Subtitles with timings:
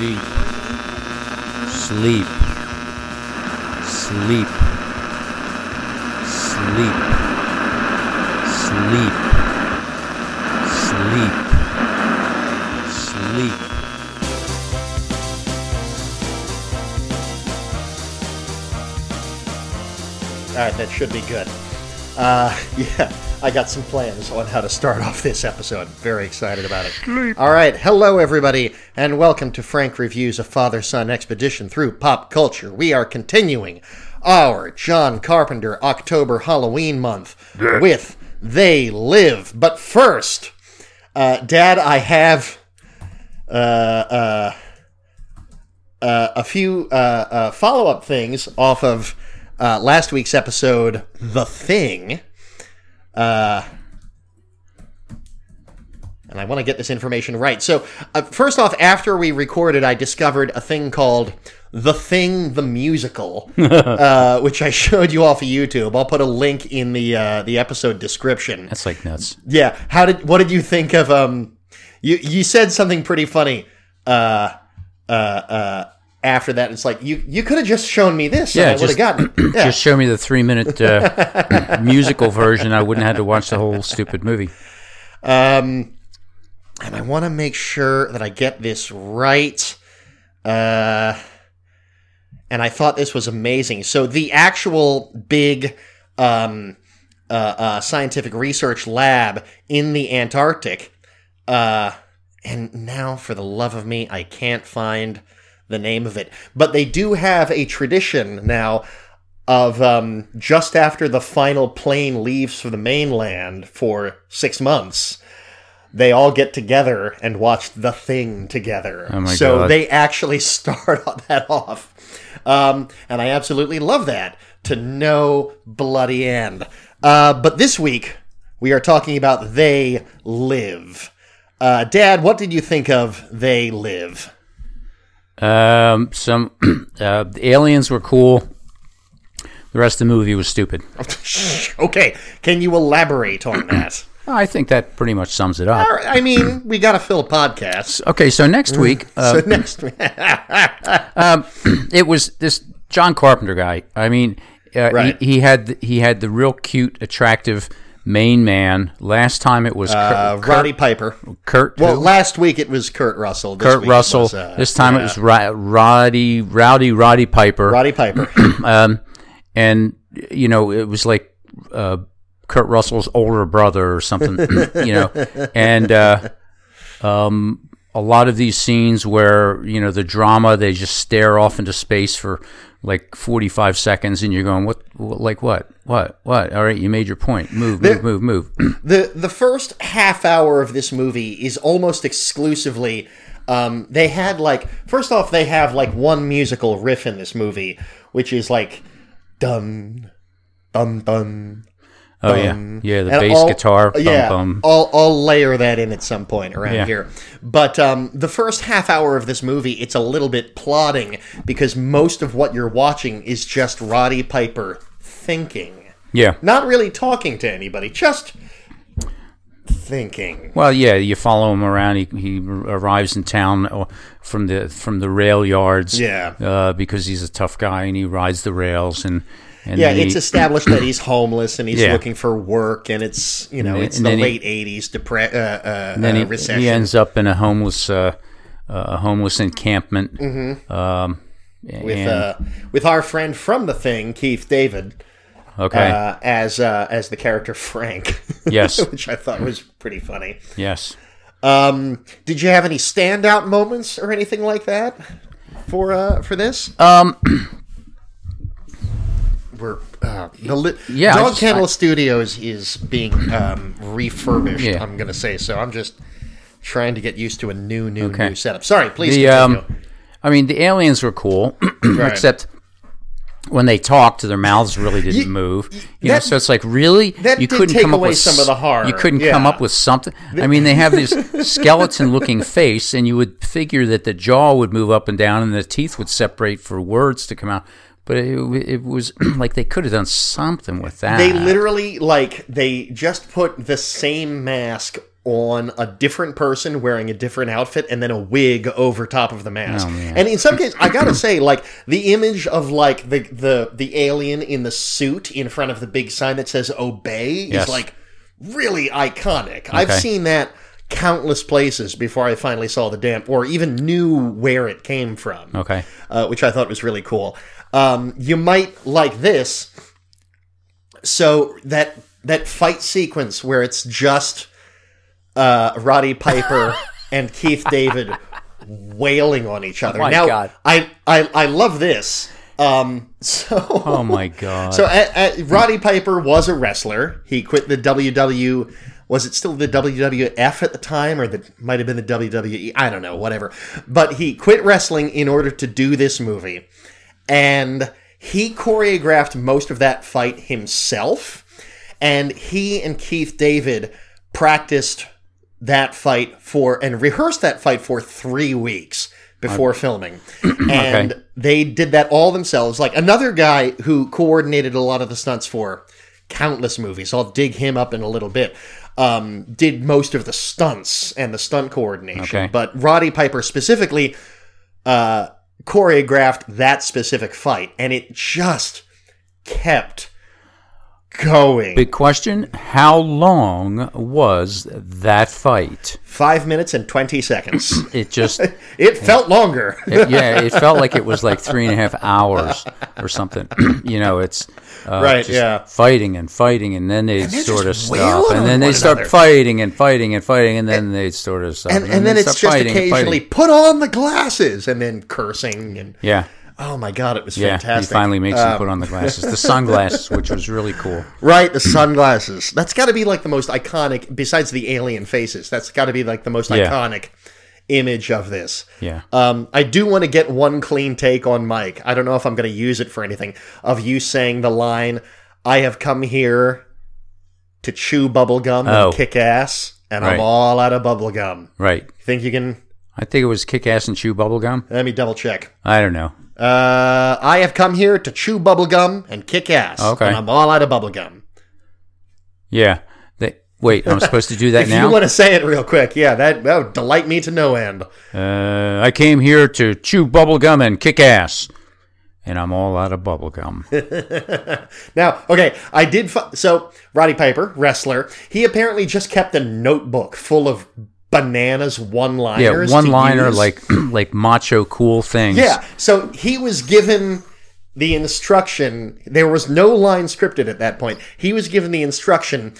[0.00, 0.18] Sleep.
[1.68, 2.26] Sleep.
[3.84, 4.48] Sleep.
[6.24, 6.96] Sleep.
[8.46, 9.14] Sleep.
[10.70, 11.34] Sleep.
[12.88, 13.52] Sleep.
[20.48, 21.46] All right, that should be good.
[22.16, 23.12] Uh, yeah,
[23.42, 25.88] I got some plans on how to start off this episode.
[25.88, 27.38] Very excited about it.
[27.38, 32.30] All right, hello everybody, and welcome to Frank Reviews a Father Son Expedition through Pop
[32.30, 32.70] Culture.
[32.70, 33.80] We are continuing
[34.22, 37.34] our John Carpenter October Halloween month
[37.80, 39.54] with They Live.
[39.58, 40.52] But first,
[41.16, 42.58] uh, Dad, I have
[43.48, 44.52] uh, uh,
[46.02, 46.94] uh, a few uh,
[47.30, 49.16] uh, follow up things off of
[49.58, 52.20] uh, last week's episode, The Thing.
[53.14, 53.62] Uh,
[56.28, 57.60] and I want to get this information right.
[57.60, 61.32] So, uh, first off, after we recorded, I discovered a thing called
[61.72, 65.96] The Thing the Musical, uh, which I showed you off of YouTube.
[65.96, 68.66] I'll put a link in the uh, the episode description.
[68.66, 69.36] That's like nuts.
[69.46, 69.76] Yeah.
[69.88, 71.56] How did what did you think of um
[72.00, 73.66] you you said something pretty funny
[74.06, 74.54] uh
[75.08, 75.90] uh uh
[76.22, 78.72] after that it's like you you could have just shown me this Yeah, and I
[78.74, 79.54] would have just- gotten it.
[79.54, 79.64] Yeah.
[79.64, 82.72] Just show me the three minute uh, musical version.
[82.72, 84.50] I wouldn't have had to watch the whole stupid movie.
[85.22, 85.94] um
[86.82, 89.76] and I want to make sure that I get this right.
[90.44, 91.18] Uh
[92.50, 93.84] and I thought this was amazing.
[93.84, 95.76] So the actual big
[96.18, 96.76] um
[97.30, 100.92] uh, uh scientific research lab in the Antarctic
[101.48, 101.92] uh
[102.44, 105.20] and now for the love of me I can't find
[105.70, 106.30] the name of it.
[106.54, 108.84] But they do have a tradition now
[109.48, 115.18] of um, just after the final plane leaves for the mainland for six months,
[115.92, 119.08] they all get together and watch The Thing together.
[119.12, 119.70] Oh my so God.
[119.70, 121.94] they actually start that off.
[122.46, 126.66] Um, and I absolutely love that to no bloody end.
[127.02, 128.16] Uh, but this week,
[128.60, 131.12] we are talking about They Live.
[131.60, 134.32] Uh, Dad, what did you think of They Live?
[135.40, 136.50] Um, some
[137.00, 138.46] uh, the aliens were cool.
[139.72, 140.82] The rest of the movie was stupid.
[141.78, 144.04] okay, can you elaborate on that?
[144.26, 145.88] I think that pretty much sums it up.
[145.88, 148.04] Right, I mean, we got to fill podcasts.
[148.06, 149.82] Okay, so next week, uh, So next,
[151.92, 153.82] it was this John Carpenter guy.
[153.96, 154.36] I mean,
[154.76, 155.16] uh, Right.
[155.20, 157.68] he, he had he had the real cute, attractive
[158.12, 158.92] main man.
[159.00, 161.16] Last time it was uh, Kurt, Roddy Piper.
[161.44, 162.00] Kurt, Well, who?
[162.00, 163.56] last week it was Kurt Russell.
[163.56, 164.22] This Kurt Russell.
[164.22, 167.70] was, uh, this time yeah, it was Ro- Roddy, Rowdy, Roddy Piper.
[167.70, 168.28] Roddy Piper.
[168.64, 169.00] um,
[169.54, 169.94] and
[170.30, 171.34] you know it was like
[171.72, 171.98] uh,
[172.48, 174.36] Kurt Russell's older brother or something,
[174.86, 175.10] you know,
[175.54, 176.28] and uh,
[177.02, 181.58] um, a lot of these scenes where you know the drama they just stare off
[181.58, 182.40] into space for
[182.82, 186.88] like 45 seconds and you're going what, what like what what what all right you
[186.88, 188.50] made your point move move move move
[188.82, 193.08] the the first half hour of this movie is almost exclusively.
[193.48, 197.78] Um, they had like first off, they have like one musical riff in this movie,
[198.12, 198.82] which is like
[199.40, 200.10] dun
[200.72, 201.64] dun dun.
[202.22, 202.80] Oh yeah bum.
[202.82, 204.60] yeah the And bass I'll- guitar bum, yeah, bum.
[204.64, 206.86] I'll, I'll layer that in at some point around Yeah.
[206.86, 207.08] here.
[207.42, 211.74] But um, the first half hour of this movie, it's a little bit plodding because
[211.76, 217.50] most of what you're watching is just Roddy Piper thinking, yeah not really talking to
[217.50, 218.32] anybody, just
[219.66, 220.52] thinking.
[220.54, 221.96] Well, yeah, you follow him around.
[221.96, 223.84] He, he arrives in town uh,
[224.20, 225.98] from the from the rail yards.
[225.98, 226.34] Yeah.
[226.40, 229.22] uh, because he's a tough guy and he rides the rails and
[229.64, 231.92] and Yeah, then it's established that he's homeless and he's Yeah.
[231.92, 235.36] looking for work, and it's you know it's and the he- late '80s depre- uh,
[235.38, 236.60] uh, then uh, he, recession.
[236.60, 238.12] he ends up in a homeless uh,
[238.68, 240.14] uh, a homeless encampment.
[240.18, 240.72] Mm-hmm.
[240.72, 241.20] Um,
[241.62, 242.34] with uh,
[242.72, 245.04] with our friend from the thing, Keith David.
[245.58, 248.22] okay, uh, as uh, as the character Frank.
[248.50, 248.84] Yes.
[248.90, 250.38] which I thought was pretty funny.
[250.56, 250.96] yes.
[251.42, 254.96] Um, did you have any standout moments or anything like that
[255.68, 256.72] for uh, for this?
[256.80, 257.16] Um,
[259.60, 264.64] We're uh, the li- Yeah, Dog just- Kennel I- Studios is being um, refurbished.
[264.64, 264.82] Yeah.
[264.82, 265.58] I'm gonna say so.
[265.58, 265.94] I'm just
[266.62, 268.30] trying to get used to a new new Okay.
[268.30, 268.64] new setup.
[268.64, 269.64] Sorry, please The um,
[270.22, 272.10] I mean, the aliens were cool, Right.
[272.12, 272.46] except
[273.48, 275.70] when they talked, their mouths really didn't move.
[276.02, 278.54] You know, so it's like really that you couldn't come up with some of the
[278.56, 278.86] horror.
[278.86, 280.12] You couldn't come up with something.
[280.34, 281.10] I mean, they have this
[281.54, 285.54] skeleton-looking face, and you would figure that the jaw would move up and down, and
[285.54, 287.66] the teeth would separate for words to come out.
[288.10, 291.16] But it, it was like they could have done something with that.
[291.18, 297.14] They literally like they just put the same mask on a different person wearing a
[297.14, 299.86] different outfit and then a wig over top of the mask.
[299.88, 303.70] Oh, and in some cases, I gotta say, like the image of like the the
[303.72, 307.62] the alien in the suit in front of the big sign that says "Obey" Yes.
[307.64, 307.94] is like
[308.40, 309.72] really iconic.
[309.72, 310.50] I've seen that
[310.88, 315.48] countless places before I finally saw the damn or even knew where it came from
[315.54, 315.84] Okay.
[316.10, 317.36] uh, which I thought was really cool.
[317.72, 319.70] Um, you might like this.
[321.02, 324.48] So that that fight sequence where it's just
[325.36, 326.74] uh, Roddy Piper
[327.12, 328.16] and Keith David
[328.66, 329.98] wailing on each other.
[329.98, 330.52] Oh my now, God.
[330.64, 332.30] I, I I love this.
[332.58, 334.74] Um, so Oh my god.
[334.74, 337.22] so uh, uh, Roddy Piper was a wrestler.
[337.24, 338.74] He quit the WW.
[339.08, 342.72] Was it still the WWF at the time, or that might have been the WWE?
[342.76, 343.50] I don't know, whatever.
[343.88, 346.68] But he quit wrestling in order to do this movie,
[347.30, 351.46] and he choreographed most of that fight himself.
[352.00, 353.92] And he and Keith David
[354.32, 355.06] practiced
[355.60, 360.20] that fight for and rehearsed that fight for three weeks before filming.
[360.70, 361.22] And Okay.
[361.36, 362.78] they did that all themselves.
[362.78, 365.84] Like another guy who coordinated a lot of the stunts for
[366.28, 367.12] countless movies.
[367.14, 368.54] I'll dig him up in a little bit.
[368.98, 372.22] Um, did most of the stunts and the stunt coordination.
[372.22, 372.48] Okay.
[372.52, 374.14] But Roddy Piper specifically
[374.86, 375.28] uh,
[375.70, 378.82] choreographed that specific fight, and it just
[379.44, 380.10] kept
[381.10, 381.74] going.
[381.74, 385.98] Big question: How long was that fight?
[386.04, 387.72] Five minutes and twenty seconds.
[387.94, 388.40] It just,
[388.78, 389.76] It felt longer.
[389.86, 392.64] it- yeah, it felt like it was like three and a half hours
[392.96, 393.48] or something.
[393.84, 394.48] you know, it's
[394.86, 395.64] uh, Right, just yeah.
[395.64, 398.98] fighting and fighting, and then they they're sort of stop, and then they one start
[398.98, 399.10] another.
[399.10, 402.22] fighting and fighting and fighting, and then they sort of stop, and, and then they
[402.22, 406.24] it's just occasionally put on the glasses and then cursing and Yeah,
[406.60, 407.56] oh my god, it was yeah.
[407.58, 407.88] fantastic.
[407.88, 411.04] He finally makes Um, him put on the glasses, the sunglasses, which was really cool.
[411.20, 412.50] Right, the sunglasses.
[412.52, 415.50] That's got to be like the most iconic, besides the alien faces.
[415.50, 416.70] That's got to be like the most Yeah.
[416.70, 417.08] iconic
[417.68, 418.64] image of this.
[418.80, 419.02] Yeah.
[419.12, 421.80] Um, I do want to get one clean take on Mike.
[421.84, 423.34] I don't know if I'm going to use it for anything.
[423.62, 425.00] Of you saying the line,
[425.44, 426.66] "I have come here
[427.62, 428.86] to chew bubblegum Oh.
[428.88, 430.14] and kick ass, and Right.
[430.14, 431.88] I'm all out of bubblegum." Right.
[432.02, 432.56] Think you can?
[432.98, 434.64] I think it was kick ass and chew bubblegum.
[434.68, 435.52] Let me double check.
[435.64, 436.12] I don't know.
[436.40, 440.06] Uh, I have come here to chew bubblegum and kick ass, Okay.
[440.08, 441.22] and I'm all out of bubblegum.
[442.48, 442.80] Yeah.
[443.18, 444.86] They, wait, I'm supposed to do that If now?
[444.86, 447.56] you want to say it real quick, yeah, that, that would delight me to no
[447.56, 447.82] end.
[448.14, 451.48] Uh, I came here to chew bubblegum and kick ass.
[452.24, 453.64] And I'm all out of bubblegum.
[454.96, 456.10] Now, okay, I did.
[456.10, 460.66] Fu- so, Roddy Piper, wrestler, he apparently just kept a notebook full of
[461.10, 462.70] bananas one liners.
[462.70, 465.36] Yeah, one liner, like like macho cool things.
[465.36, 467.22] Yeah, so he was given
[467.76, 469.00] the instruction.
[469.06, 470.98] There was no line scripted at that point.
[471.16, 472.54] He was given the instruction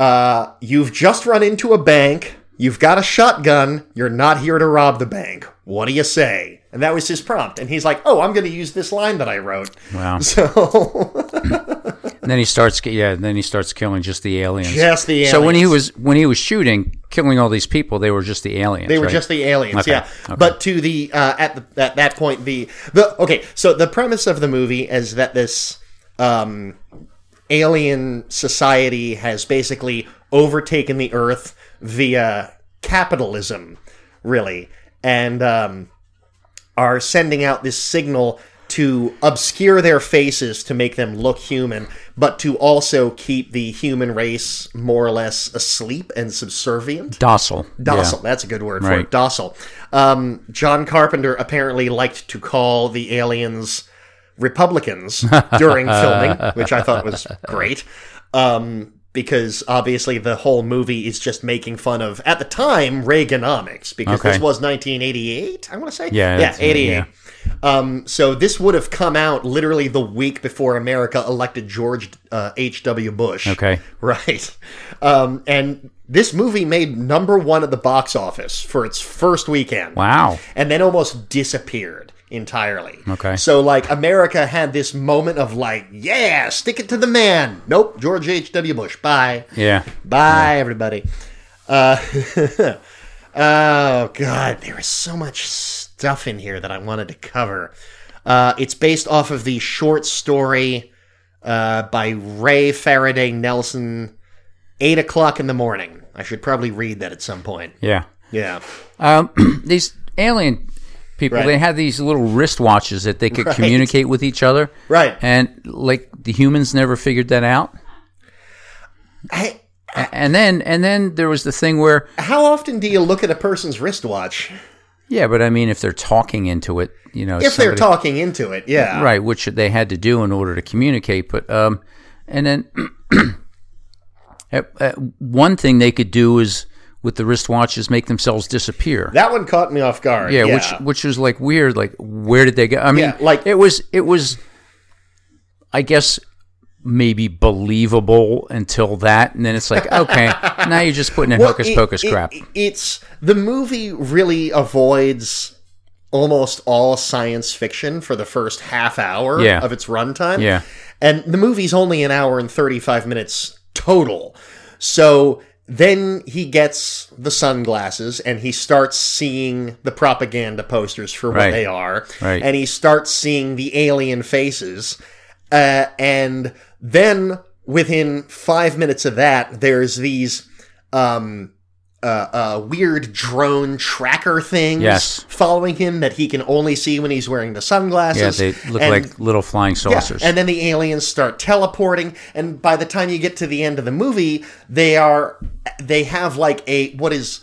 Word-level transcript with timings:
uh, 0.00 0.54
You've 0.60 0.92
just 0.92 1.26
run 1.26 1.42
into 1.42 1.74
a 1.74 1.78
bank. 1.78 2.36
You've 2.56 2.78
got 2.78 2.98
a 2.98 3.02
shotgun. 3.02 3.86
You're 3.94 4.08
not 4.08 4.40
here 4.40 4.58
to 4.58 4.66
rob 4.66 4.98
the 4.98 5.06
bank. 5.06 5.46
What 5.64 5.86
do 5.86 5.92
you 5.92 6.04
say? 6.04 6.62
And 6.72 6.82
that 6.82 6.94
was 6.94 7.06
his 7.06 7.20
prompt. 7.20 7.58
And 7.58 7.68
he's 7.68 7.84
like, 7.84 8.00
Oh, 8.06 8.20
I'm 8.20 8.32
going 8.32 8.46
to 8.46 8.50
use 8.52 8.72
this 8.72 8.92
line 8.92 9.18
that 9.18 9.28
I 9.28 9.38
wrote. 9.38 9.70
Wow. 9.94 10.18
So, 10.20 10.46
And 12.22 12.30
then 12.30 12.38
he 12.38 12.44
starts, 12.44 12.84
yeah. 12.84 13.14
Then 13.14 13.36
he 13.36 13.42
starts 13.42 13.72
killing 13.72 14.02
just 14.02 14.22
the 14.22 14.40
aliens. 14.40 14.74
just 14.74 15.06
the 15.06 15.14
aliens. 15.14 15.30
So 15.30 15.42
when 15.42 15.54
he 15.54 15.66
was 15.66 15.94
when 15.96 16.16
he 16.16 16.26
was 16.26 16.38
shooting, 16.38 16.99
killing 17.10 17.38
all 17.38 17.48
these 17.48 17.66
people, 17.66 17.98
they 17.98 18.10
were 18.10 18.22
just 18.22 18.42
the 18.42 18.58
aliens. 18.58 18.88
They 18.88 18.98
were 18.98 19.06
right? 19.06 19.12
just 19.12 19.28
the 19.28 19.42
aliens, 19.42 19.80
Okay, 19.80 19.90
yeah. 19.90 20.08
okay. 20.24 20.36
But 20.36 20.60
to 20.60 20.80
the 20.80 21.10
uh, 21.12 21.34
at 21.38 21.56
the 21.56 21.82
at 21.82 21.96
that 21.96 22.16
point, 22.16 22.44
the 22.44 22.68
the 22.94 23.20
okay. 23.20 23.44
So 23.54 23.74
the 23.74 23.86
premise 23.86 24.26
of 24.26 24.40
the 24.40 24.48
movie 24.48 24.88
is 24.88 25.16
that 25.16 25.34
this 25.34 25.78
um, 26.18 26.78
alien 27.50 28.24
society 28.30 29.16
has 29.16 29.44
basically 29.44 30.08
overtaken 30.32 30.96
the 30.96 31.12
Earth 31.12 31.56
via 31.80 32.54
capitalism, 32.82 33.76
really, 34.22 34.68
and 35.02 35.42
um, 35.42 35.90
are 36.76 37.00
sending 37.00 37.44
out 37.44 37.62
this 37.62 37.80
signal 37.82 38.40
to 38.70 39.14
obscure 39.22 39.82
their 39.82 40.00
faces 40.00 40.62
to 40.64 40.74
make 40.74 40.96
them 40.96 41.16
look 41.16 41.38
human, 41.38 41.88
but 42.16 42.38
to 42.40 42.56
also 42.58 43.10
keep 43.10 43.52
the 43.52 43.70
human 43.72 44.14
race 44.14 44.72
more 44.74 45.06
or 45.06 45.10
less 45.10 45.52
asleep 45.54 46.12
and 46.16 46.32
subservient. 46.32 47.18
docile. 47.18 47.66
Docile. 47.82 48.20
That's 48.20 48.44
a 48.44 48.46
good 48.46 48.62
word 48.62 48.82
for 48.82 48.92
it. 49.00 49.10
Docile. 49.10 49.56
Um, 49.92 50.44
John 50.50 50.86
Carpenter 50.86 51.34
apparently 51.34 51.88
liked 51.88 52.28
to 52.28 52.38
call 52.38 52.88
the 52.88 53.16
aliens 53.16 53.88
Republicans 54.38 55.24
during 55.58 55.86
filming, 55.88 56.36
which 56.54 56.72
I 56.72 56.82
thought 56.82 57.04
was 57.04 57.26
great. 57.46 57.84
Um, 58.32 58.94
because 59.12 59.64
obviously 59.66 60.18
the 60.18 60.36
whole 60.36 60.62
movie 60.62 61.06
is 61.06 61.18
just 61.18 61.42
making 61.42 61.76
fun 61.76 62.00
of, 62.00 62.20
at 62.24 62.38
the 62.38 62.44
time, 62.44 63.02
Reaganomics, 63.04 63.94
because 63.96 64.22
this 64.22 64.38
was 64.38 64.60
1988, 64.60 65.68
I 65.72 65.76
want 65.76 65.90
to 65.90 65.96
say? 65.96 66.10
Yeah, 66.12 66.38
Yeah, 66.38 66.56
88. 66.58 66.88
yeah. 66.88 67.04
Um, 67.62 68.06
so 68.06 68.34
this 68.34 68.60
would 68.60 68.74
have 68.74 68.90
come 68.90 69.16
out 69.16 69.44
literally 69.44 69.88
the 69.88 70.00
week 70.00 70.42
before 70.42 70.76
America 70.76 71.24
elected 71.26 71.68
George 71.68 72.10
uh, 72.30 72.52
H.W. 72.56 73.10
Bush. 73.12 73.46
Okay. 73.46 73.80
Right. 74.00 74.56
Um, 75.02 75.42
and 75.46 75.90
this 76.10 76.34
movie 76.34 76.64
made 76.64 76.98
number 76.98 77.38
one 77.38 77.62
at 77.62 77.70
the 77.70 77.76
box 77.76 78.16
office 78.16 78.60
for 78.60 78.84
its 78.84 79.00
first 79.00 79.48
weekend. 79.48 79.94
Wow. 79.94 80.40
And 80.56 80.68
then 80.68 80.82
almost 80.82 81.28
disappeared 81.28 82.12
entirely. 82.30 82.98
Okay. 83.08 83.36
So, 83.36 83.60
like, 83.60 83.88
America 83.88 84.44
had 84.44 84.72
this 84.72 84.92
moment 84.92 85.38
of, 85.38 85.54
like, 85.54 85.86
yeah, 85.92 86.48
stick 86.48 86.80
it 86.80 86.88
to 86.88 86.96
the 86.96 87.06
man. 87.06 87.62
Nope, 87.68 88.00
George 88.00 88.28
H.W. 88.28 88.74
Bush. 88.74 88.96
Bye. 88.96 89.44
Yeah. 89.56 89.84
Bye, 90.04 90.56
everybody. 90.56 91.08
Uh, 91.68 91.96
oh, 93.36 94.10
God. 94.12 94.60
There 94.62 94.80
is 94.80 94.86
so 94.86 95.16
much 95.16 95.46
stuff 95.46 96.26
in 96.26 96.40
here 96.40 96.58
that 96.58 96.72
I 96.72 96.78
wanted 96.78 97.06
to 97.08 97.14
cover. 97.14 97.72
Uh, 98.26 98.54
it's 98.58 98.74
based 98.74 99.06
off 99.06 99.30
of 99.30 99.44
the 99.44 99.60
short 99.60 100.04
story 100.06 100.92
uh, 101.44 101.84
by 101.84 102.08
Ray 102.10 102.72
Faraday 102.72 103.30
Nelson, 103.30 104.16
8 104.80 104.98
o'clock 104.98 105.38
in 105.38 105.46
the 105.46 105.54
morning. 105.54 105.99
I 106.20 106.22
should 106.22 106.42
probably 106.42 106.70
read 106.70 107.00
that 107.00 107.12
at 107.12 107.22
some 107.22 107.42
point. 107.42 107.72
Yeah. 107.80 108.04
Yeah. 108.30 108.60
Um, 108.98 109.30
these 109.64 109.94
alien 110.18 110.68
people, 111.18 111.38
Right. 111.38 111.46
they 111.46 111.58
had 111.58 111.74
these 111.76 111.98
little 111.98 112.28
wristwatches 112.28 113.04
that 113.04 113.18
they 113.18 113.30
could 113.30 113.46
Right. 113.50 113.56
communicate 113.56 114.06
with 114.08 114.22
each 114.22 114.42
other. 114.42 114.70
Right. 114.88 115.16
And 115.22 115.62
like 115.64 116.10
the 116.22 116.32
humans 116.32 116.74
never 116.74 116.94
figured 116.96 117.28
that 117.28 117.42
out. 117.42 117.74
I 119.30 119.60
And 120.12 120.34
then 120.34 120.62
and 120.62 120.84
then 120.84 121.14
there 121.14 121.28
was 121.28 121.42
the 121.44 121.52
thing 121.52 121.78
where 121.78 122.08
How 122.18 122.44
often 122.44 122.78
do 122.80 122.88
you 122.88 123.00
look 123.00 123.24
at 123.24 123.30
a 123.30 123.34
person's 123.34 123.80
wristwatch? 123.80 124.50
yeah, 125.08 125.26
but 125.26 125.42
I 125.42 125.50
mean 125.50 125.68
if 125.68 125.80
they're 125.80 125.92
talking 125.92 126.46
into 126.46 126.80
it, 126.80 126.92
you 127.12 127.26
know, 127.26 127.38
If 127.40 127.56
they're 127.56 127.74
talking 127.74 128.16
into 128.16 128.52
it, 128.52 128.64
yeah. 128.68 129.02
right, 129.02 129.22
which 129.22 129.46
they 129.46 129.68
had 129.70 129.88
to 129.88 129.96
do 129.96 130.22
in 130.22 130.30
order 130.32 130.54
to 130.54 130.62
communicate. 130.62 131.28
But 131.28 131.50
um, 131.50 131.80
and 132.28 132.46
then 132.46 132.64
uh, 134.52 134.62
uh, 134.80 134.92
one 135.18 135.56
thing 135.56 135.78
they 135.78 135.92
could 135.92 136.10
do 136.10 136.38
is 136.38 136.66
with 137.02 137.16
the 137.16 137.24
wristwatch 137.24 137.78
is 137.78 137.88
make 137.88 138.06
themselves 138.06 138.46
disappear. 138.46 139.10
That 139.14 139.32
one 139.32 139.46
caught 139.46 139.72
me 139.72 139.80
off 139.80 140.02
guard. 140.02 140.32
yeah, 140.32 140.44
Yeah, 140.44 140.54
which 140.54 140.80
which 140.80 141.04
was 141.04 141.18
like 141.18 141.40
weird. 141.40 141.76
Like 141.76 141.94
where 141.98 142.44
did 142.44 142.56
they 142.56 142.68
go? 142.68 142.78
I 142.78 142.92
mean, 142.92 143.04
Yeah, 143.04 143.16
like- 143.20 143.46
it 143.46 143.54
was 143.54 143.82
it 143.92 144.02
was, 144.02 144.36
I 145.72 145.82
guess 145.82 146.18
maybe 146.82 147.28
believable 147.28 148.46
until 148.50 148.96
that, 148.98 149.34
and 149.34 149.44
then 149.44 149.54
it's 149.54 149.70
like 149.70 149.90
okay, 149.92 150.26
now 150.68 150.80
you're 150.80 150.92
just 150.94 151.12
putting 151.12 151.32
in 151.32 151.38
Well, 151.38 151.48
hocus 151.48 151.68
it- 151.68 151.76
pocus 151.76 152.04
it- 152.04 152.10
crap. 152.10 152.32
It's 152.54 153.00
the 153.22 153.34
movie 153.34 153.92
really 153.92 154.50
avoids 154.50 155.56
almost 156.12 156.60
all 156.66 156.96
science 156.96 157.54
fiction 157.54 158.00
for 158.00 158.16
the 158.16 158.24
first 158.24 158.60
half 158.60 158.98
hour 158.98 159.40
Yeah. 159.40 159.60
of 159.60 159.70
its 159.72 159.86
runtime. 159.86 160.40
Yeah. 160.40 160.62
And 161.00 161.22
the 161.24 161.38
movie's 161.38 161.72
only 161.72 162.02
an 162.02 162.10
hour 162.10 162.40
and 162.40 162.50
35 162.50 163.06
minutes 163.06 163.56
total. 163.74 164.34
So 164.78 165.42
then 165.66 166.22
he 166.26 166.46
gets 166.46 167.06
the 167.16 167.30
sunglasses 167.30 168.18
and 168.20 168.40
he 168.40 168.50
starts 168.50 168.96
seeing 168.96 169.76
the 169.84 169.92
propaganda 169.92 170.62
posters 170.64 171.12
for 171.12 171.28
what 171.30 171.36
Right. 171.36 171.50
they 171.52 171.66
are. 171.66 172.06
Right. 172.20 172.42
And 172.42 172.56
he 172.56 172.66
starts 172.66 173.10
seeing 173.12 173.54
the 173.56 173.76
alien 173.76 174.22
faces. 174.22 174.98
Uh, 175.52 175.86
and 175.98 176.52
then 176.80 177.38
within 177.66 178.24
five 178.24 178.76
minutes 178.78 179.04
of 179.04 179.14
that, 179.16 179.60
there's 179.60 179.96
these 179.96 180.48
um, 180.92 181.52
uh, 182.02 182.06
uh, 182.56 182.62
weird 182.66 183.12
drone 183.12 183.76
tracker 183.76 184.40
things 184.40 184.82
Yes. 184.82 185.24
following 185.28 185.76
him 185.76 186.00
that 186.00 186.14
he 186.14 186.28
can 186.28 186.42
only 186.46 186.74
see 186.74 186.98
when 186.98 187.10
he's 187.10 187.28
wearing 187.28 187.52
the 187.52 187.60
sunglasses. 187.60 188.40
Yeah, 188.40 188.52
they 188.52 188.70
look 188.70 188.80
And- 188.80 188.90
like 188.90 189.18
little 189.18 189.42
flying 189.42 189.74
yeah, 189.74 189.80
saucers. 190.00 190.22
and 190.22 190.36
then 190.36 190.46
the 190.46 190.68
aliens 190.70 191.06
start 191.06 191.38
teleporting, 191.38 192.16
and 192.34 192.60
by 192.62 192.76
the 192.76 192.86
time 192.86 193.10
you 193.10 193.18
get 193.18 193.36
to 193.38 193.46
the 193.46 193.62
end 193.62 193.78
of 193.78 193.84
the 193.84 193.90
movie, 193.92 194.44
they 194.68 194.96
are 194.96 195.36
they 195.82 196.04
have 196.04 196.36
like 196.38 196.62
a 196.66 196.92
what 196.96 197.12
is 197.12 197.40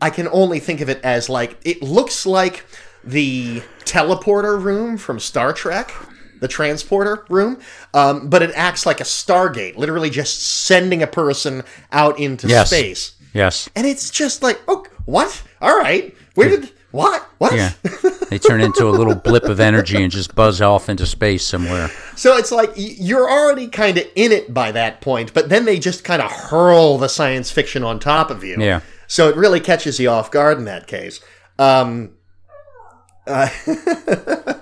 I 0.00 0.10
can 0.10 0.26
only 0.32 0.58
think 0.58 0.80
of 0.80 0.88
it 0.88 1.00
as 1.04 1.28
like 1.28 1.56
it 1.64 1.80
looks 1.82 2.26
like 2.26 2.64
the 3.04 3.62
teleporter 3.84 4.60
room 4.60 4.96
from 4.98 5.20
Star 5.20 5.52
Trek. 5.52 5.92
The 6.40 6.48
transporter 6.48 7.26
room, 7.28 7.58
um, 7.92 8.30
but 8.30 8.40
it 8.42 8.50
acts 8.54 8.86
like 8.86 8.98
a 9.02 9.04
Stargate, 9.04 9.76
literally 9.76 10.08
just 10.08 10.40
sending 10.42 11.02
a 11.02 11.06
person 11.06 11.62
out 11.92 12.18
into 12.18 12.48
Yes. 12.48 12.70
space. 12.70 13.12
Yes, 13.32 13.68
And 13.76 13.86
it's 13.86 14.10
just 14.10 14.42
like, 14.42 14.60
oh, 14.68 14.84
what? 15.04 15.42
All 15.60 15.76
right, 15.78 16.14
where 16.34 16.48
did 16.48 16.72
what? 16.90 17.22
What? 17.38 17.54
yeah, 17.54 17.72
they 18.30 18.38
turn 18.38 18.60
into 18.60 18.88
a 18.88 18.90
little 18.90 19.14
blip 19.14 19.44
of 19.44 19.60
energy 19.60 20.02
and 20.02 20.10
just 20.10 20.34
buzz 20.34 20.60
off 20.60 20.88
into 20.88 21.06
space 21.06 21.44
somewhere. 21.44 21.88
So 22.16 22.36
it's 22.36 22.50
like 22.50 22.72
you're 22.76 23.30
already 23.30 23.68
kind 23.68 23.96
of 23.98 24.04
in 24.16 24.32
it 24.32 24.52
by 24.52 24.72
that 24.72 25.00
point, 25.00 25.32
but 25.32 25.48
then 25.48 25.64
they 25.64 25.78
just 25.78 26.02
kind 26.04 26.20
of 26.20 26.30
hurl 26.30 26.98
the 26.98 27.08
science 27.08 27.50
fiction 27.50 27.84
on 27.84 28.00
top 28.00 28.30
of 28.30 28.42
you. 28.42 28.56
Yeah. 28.58 28.80
So 29.06 29.28
it 29.28 29.36
really 29.36 29.60
catches 29.60 29.98
you 30.00 30.08
off 30.10 30.30
guard 30.30 30.58
in 30.58 30.64
that 30.64 30.86
case. 30.86 31.20
Um, 31.58 32.12
uh, 33.26 33.48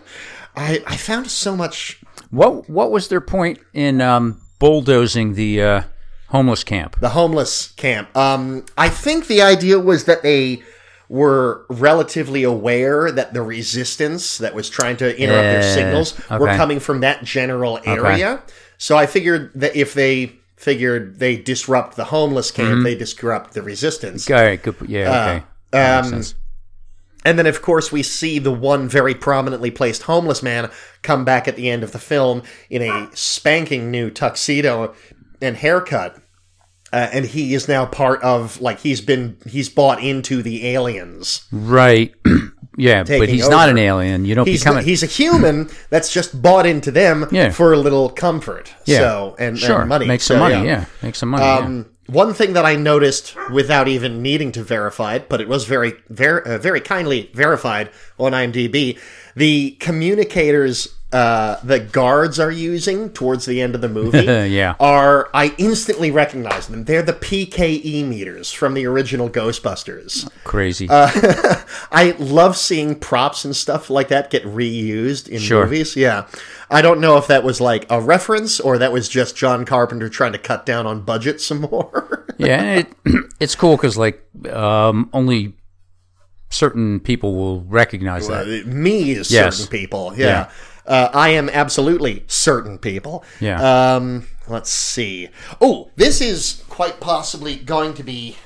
I 0.57 0.83
I 0.87 0.97
found 0.97 1.31
so 1.31 1.57
much 1.57 2.03
What 2.31 2.69
what 2.69 2.91
was 2.91 3.09
their 3.09 3.21
point 3.21 3.59
in 3.73 4.01
um, 4.01 4.41
bulldozing 4.59 5.35
the 5.35 5.63
uh, 5.63 5.83
homeless 6.29 6.65
camp? 6.65 6.97
the 7.01 7.11
homeless 7.11 7.73
camp. 7.73 8.15
Um, 8.17 8.65
I 8.77 8.89
think 8.89 9.27
the 9.27 9.43
idea 9.43 9.79
was 9.79 10.05
that 10.05 10.23
they 10.23 10.63
were 11.09 11.65
relatively 11.71 12.43
aware 12.43 13.11
that 13.11 13.33
the 13.33 13.41
resistance 13.43 14.37
that 14.39 14.55
was 14.55 14.69
trying 14.69 14.97
to 14.99 15.19
interrupt 15.19 15.43
their 15.43 15.61
Eh, 15.61 15.75
signals 15.75 16.15
were 16.31 16.55
coming 16.57 16.81
from 16.81 17.01
that 17.01 17.25
general 17.25 17.81
area. 17.87 18.43
So 18.77 18.97
I 18.97 19.07
figured 19.07 19.51
that 19.55 19.75
if 19.75 19.95
they 19.95 20.35
figured 20.57 21.19
they 21.19 21.37
disrupt 21.37 21.97
the 21.97 22.05
homeless 22.05 22.51
camp, 22.51 22.69
Mm-hmm. 22.69 22.83
they 22.83 22.95
disrupt 22.95 23.55
the 23.55 23.63
resistance. 23.63 24.31
All 24.31 24.37
right, 24.37 24.63
good. 24.63 24.77
Yeah, 24.87 25.43
okay. 25.73 25.79
Um. 26.13 26.23
And 27.25 27.37
then, 27.39 27.47
of 27.47 27.63
course, 27.63 27.91
we 27.91 28.03
see 28.05 28.39
the 28.39 28.53
one 28.53 28.89
very 28.89 29.15
prominently 29.15 29.71
placed 29.73 30.03
homeless 30.03 30.41
man 30.43 30.71
come 31.03 31.25
back 31.25 31.49
at 31.49 31.57
the 31.57 31.69
end 31.69 31.83
of 31.83 31.91
the 31.93 31.99
film 31.99 32.43
in 32.71 32.81
a 32.83 33.09
spanking 33.15 33.91
new 33.91 34.09
tuxedo 34.11 34.95
and 35.41 35.57
haircut. 35.57 36.17
Uh, 36.91 37.07
and 37.13 37.27
he 37.27 37.53
is 37.53 37.69
now 37.69 37.85
part 37.85 38.23
of, 38.23 38.63
like, 38.63 38.79
he's 38.81 39.03
been, 39.03 39.37
he's 39.47 39.69
bought 39.69 40.03
into 40.03 40.43
the 40.43 40.69
aliens. 40.69 41.47
Right. 41.53 42.15
yeah, 42.79 43.03
but 43.03 43.29
he's 43.29 43.47
not 43.47 43.69
an 43.69 43.77
alien. 43.77 44.25
You 44.25 44.35
don't 44.35 44.49
He's, 44.49 44.61
become 44.63 44.79
a 44.79 44.83
he's 44.83 45.03
a 45.03 45.07
human 45.07 45.69
that's 45.91 46.11
just 46.11 46.41
bought 46.41 46.65
into 46.65 46.91
them 46.91 47.27
Yeah. 47.31 47.51
for 47.51 47.75
a 47.75 47.77
little 47.77 48.09
comfort. 48.09 48.73
yeah. 48.87 49.01
So, 49.01 49.37
and, 49.39 49.59
sure. 49.59 49.81
and 49.81 49.89
money. 49.91 50.07
Make 50.07 50.23
some 50.23 50.37
So, 50.37 50.41
money. 50.49 50.67
Yeah. 50.67 50.87
make 51.03 51.15
some 51.15 51.29
money. 51.29 51.45
yeah. 51.45 51.59
Um, 51.59 51.91
one 52.07 52.33
thing 52.33 52.55
that 52.55 52.65
I 52.65 52.75
noticed 52.77 53.37
without 53.53 53.87
even 53.87 54.23
needing 54.23 54.51
to 54.53 54.63
verify 54.63 55.17
it, 55.17 55.29
but 55.29 55.43
it 55.43 55.49
was 55.49 55.67
very, 55.67 55.93
very, 56.09 56.43
uh, 56.43 56.57
very 56.57 56.81
kindly 56.81 57.31
verified 57.35 57.91
on 58.19 58.33
IMDb, 58.33 58.99
the 59.37 59.73
communicators 59.73 60.89
uh, 61.11 61.57
the 61.65 61.81
guards 61.81 62.39
are 62.39 62.51
using 62.51 63.09
towards 63.11 63.47
the 63.47 63.63
end 63.63 63.75
of 63.75 63.81
the 63.81 63.89
movie 63.89 64.25
Yeah. 64.53 64.75
are 64.79 65.31
I 65.33 65.55
instantly 65.57 66.11
recognize 66.11 66.67
them. 66.69 66.85
They're 66.85 67.01
the 67.03 67.15
PKE 67.15 68.07
meters 68.07 68.53
from 68.53 68.75
the 68.75 68.85
original 68.87 69.31
Ghostbusters. 69.31 70.29
Crazy. 70.45 70.87
uh, 70.91 71.11
I 71.91 72.15
love 72.19 72.59
seeing 72.59 72.95
props 72.95 73.47
and 73.47 73.57
stuff 73.57 73.89
like 73.89 74.09
that 74.09 74.29
get 74.31 74.45
reused 74.45 75.29
in 75.29 75.39
Sure. 75.41 75.65
movies. 75.65 75.97
Yeah. 75.97 76.27
I 76.71 76.83
don't 76.83 77.01
know 77.01 77.17
if 77.17 77.27
that 77.29 77.43
was 77.43 77.59
like 77.59 77.87
a 77.89 78.01
reference 78.03 78.61
or 78.61 78.77
that 78.77 78.93
was 78.93 79.09
just 79.09 79.35
John 79.35 79.65
Carpenter 79.65 80.11
trying 80.11 80.33
to 80.33 80.39
cut 80.39 80.67
down 80.67 80.87
on 80.87 81.01
budget 81.01 81.41
some 81.41 81.61
more. 81.71 82.27
yeah, 82.37 82.75
it, 82.81 82.93
it's 83.41 83.55
cool 83.55 83.77
because 83.77 83.97
like 83.97 84.23
um, 84.53 85.09
only 85.15 85.55
certain 86.51 87.01
people 87.01 87.35
will 87.35 87.63
recognize 87.63 88.29
that. 88.29 88.67
Me 88.67 89.11
is 89.13 89.31
Yes. 89.31 89.57
certain 89.57 89.71
people. 89.71 90.13
Yeah. 90.17 90.51
Uh, 90.89 91.11
I 91.13 91.29
am 91.31 91.49
absolutely 91.51 92.25
certain 92.27 92.79
people. 92.79 93.25
Yeah. 93.41 93.95
Um, 93.95 94.27
let's 94.49 94.71
see. 94.71 95.29
Oh, 95.61 95.91
this 95.97 96.21
is 96.21 96.65
quite 96.69 96.99
possibly 96.99 97.57
going 97.57 97.95
to 97.95 98.03
be 98.03 98.37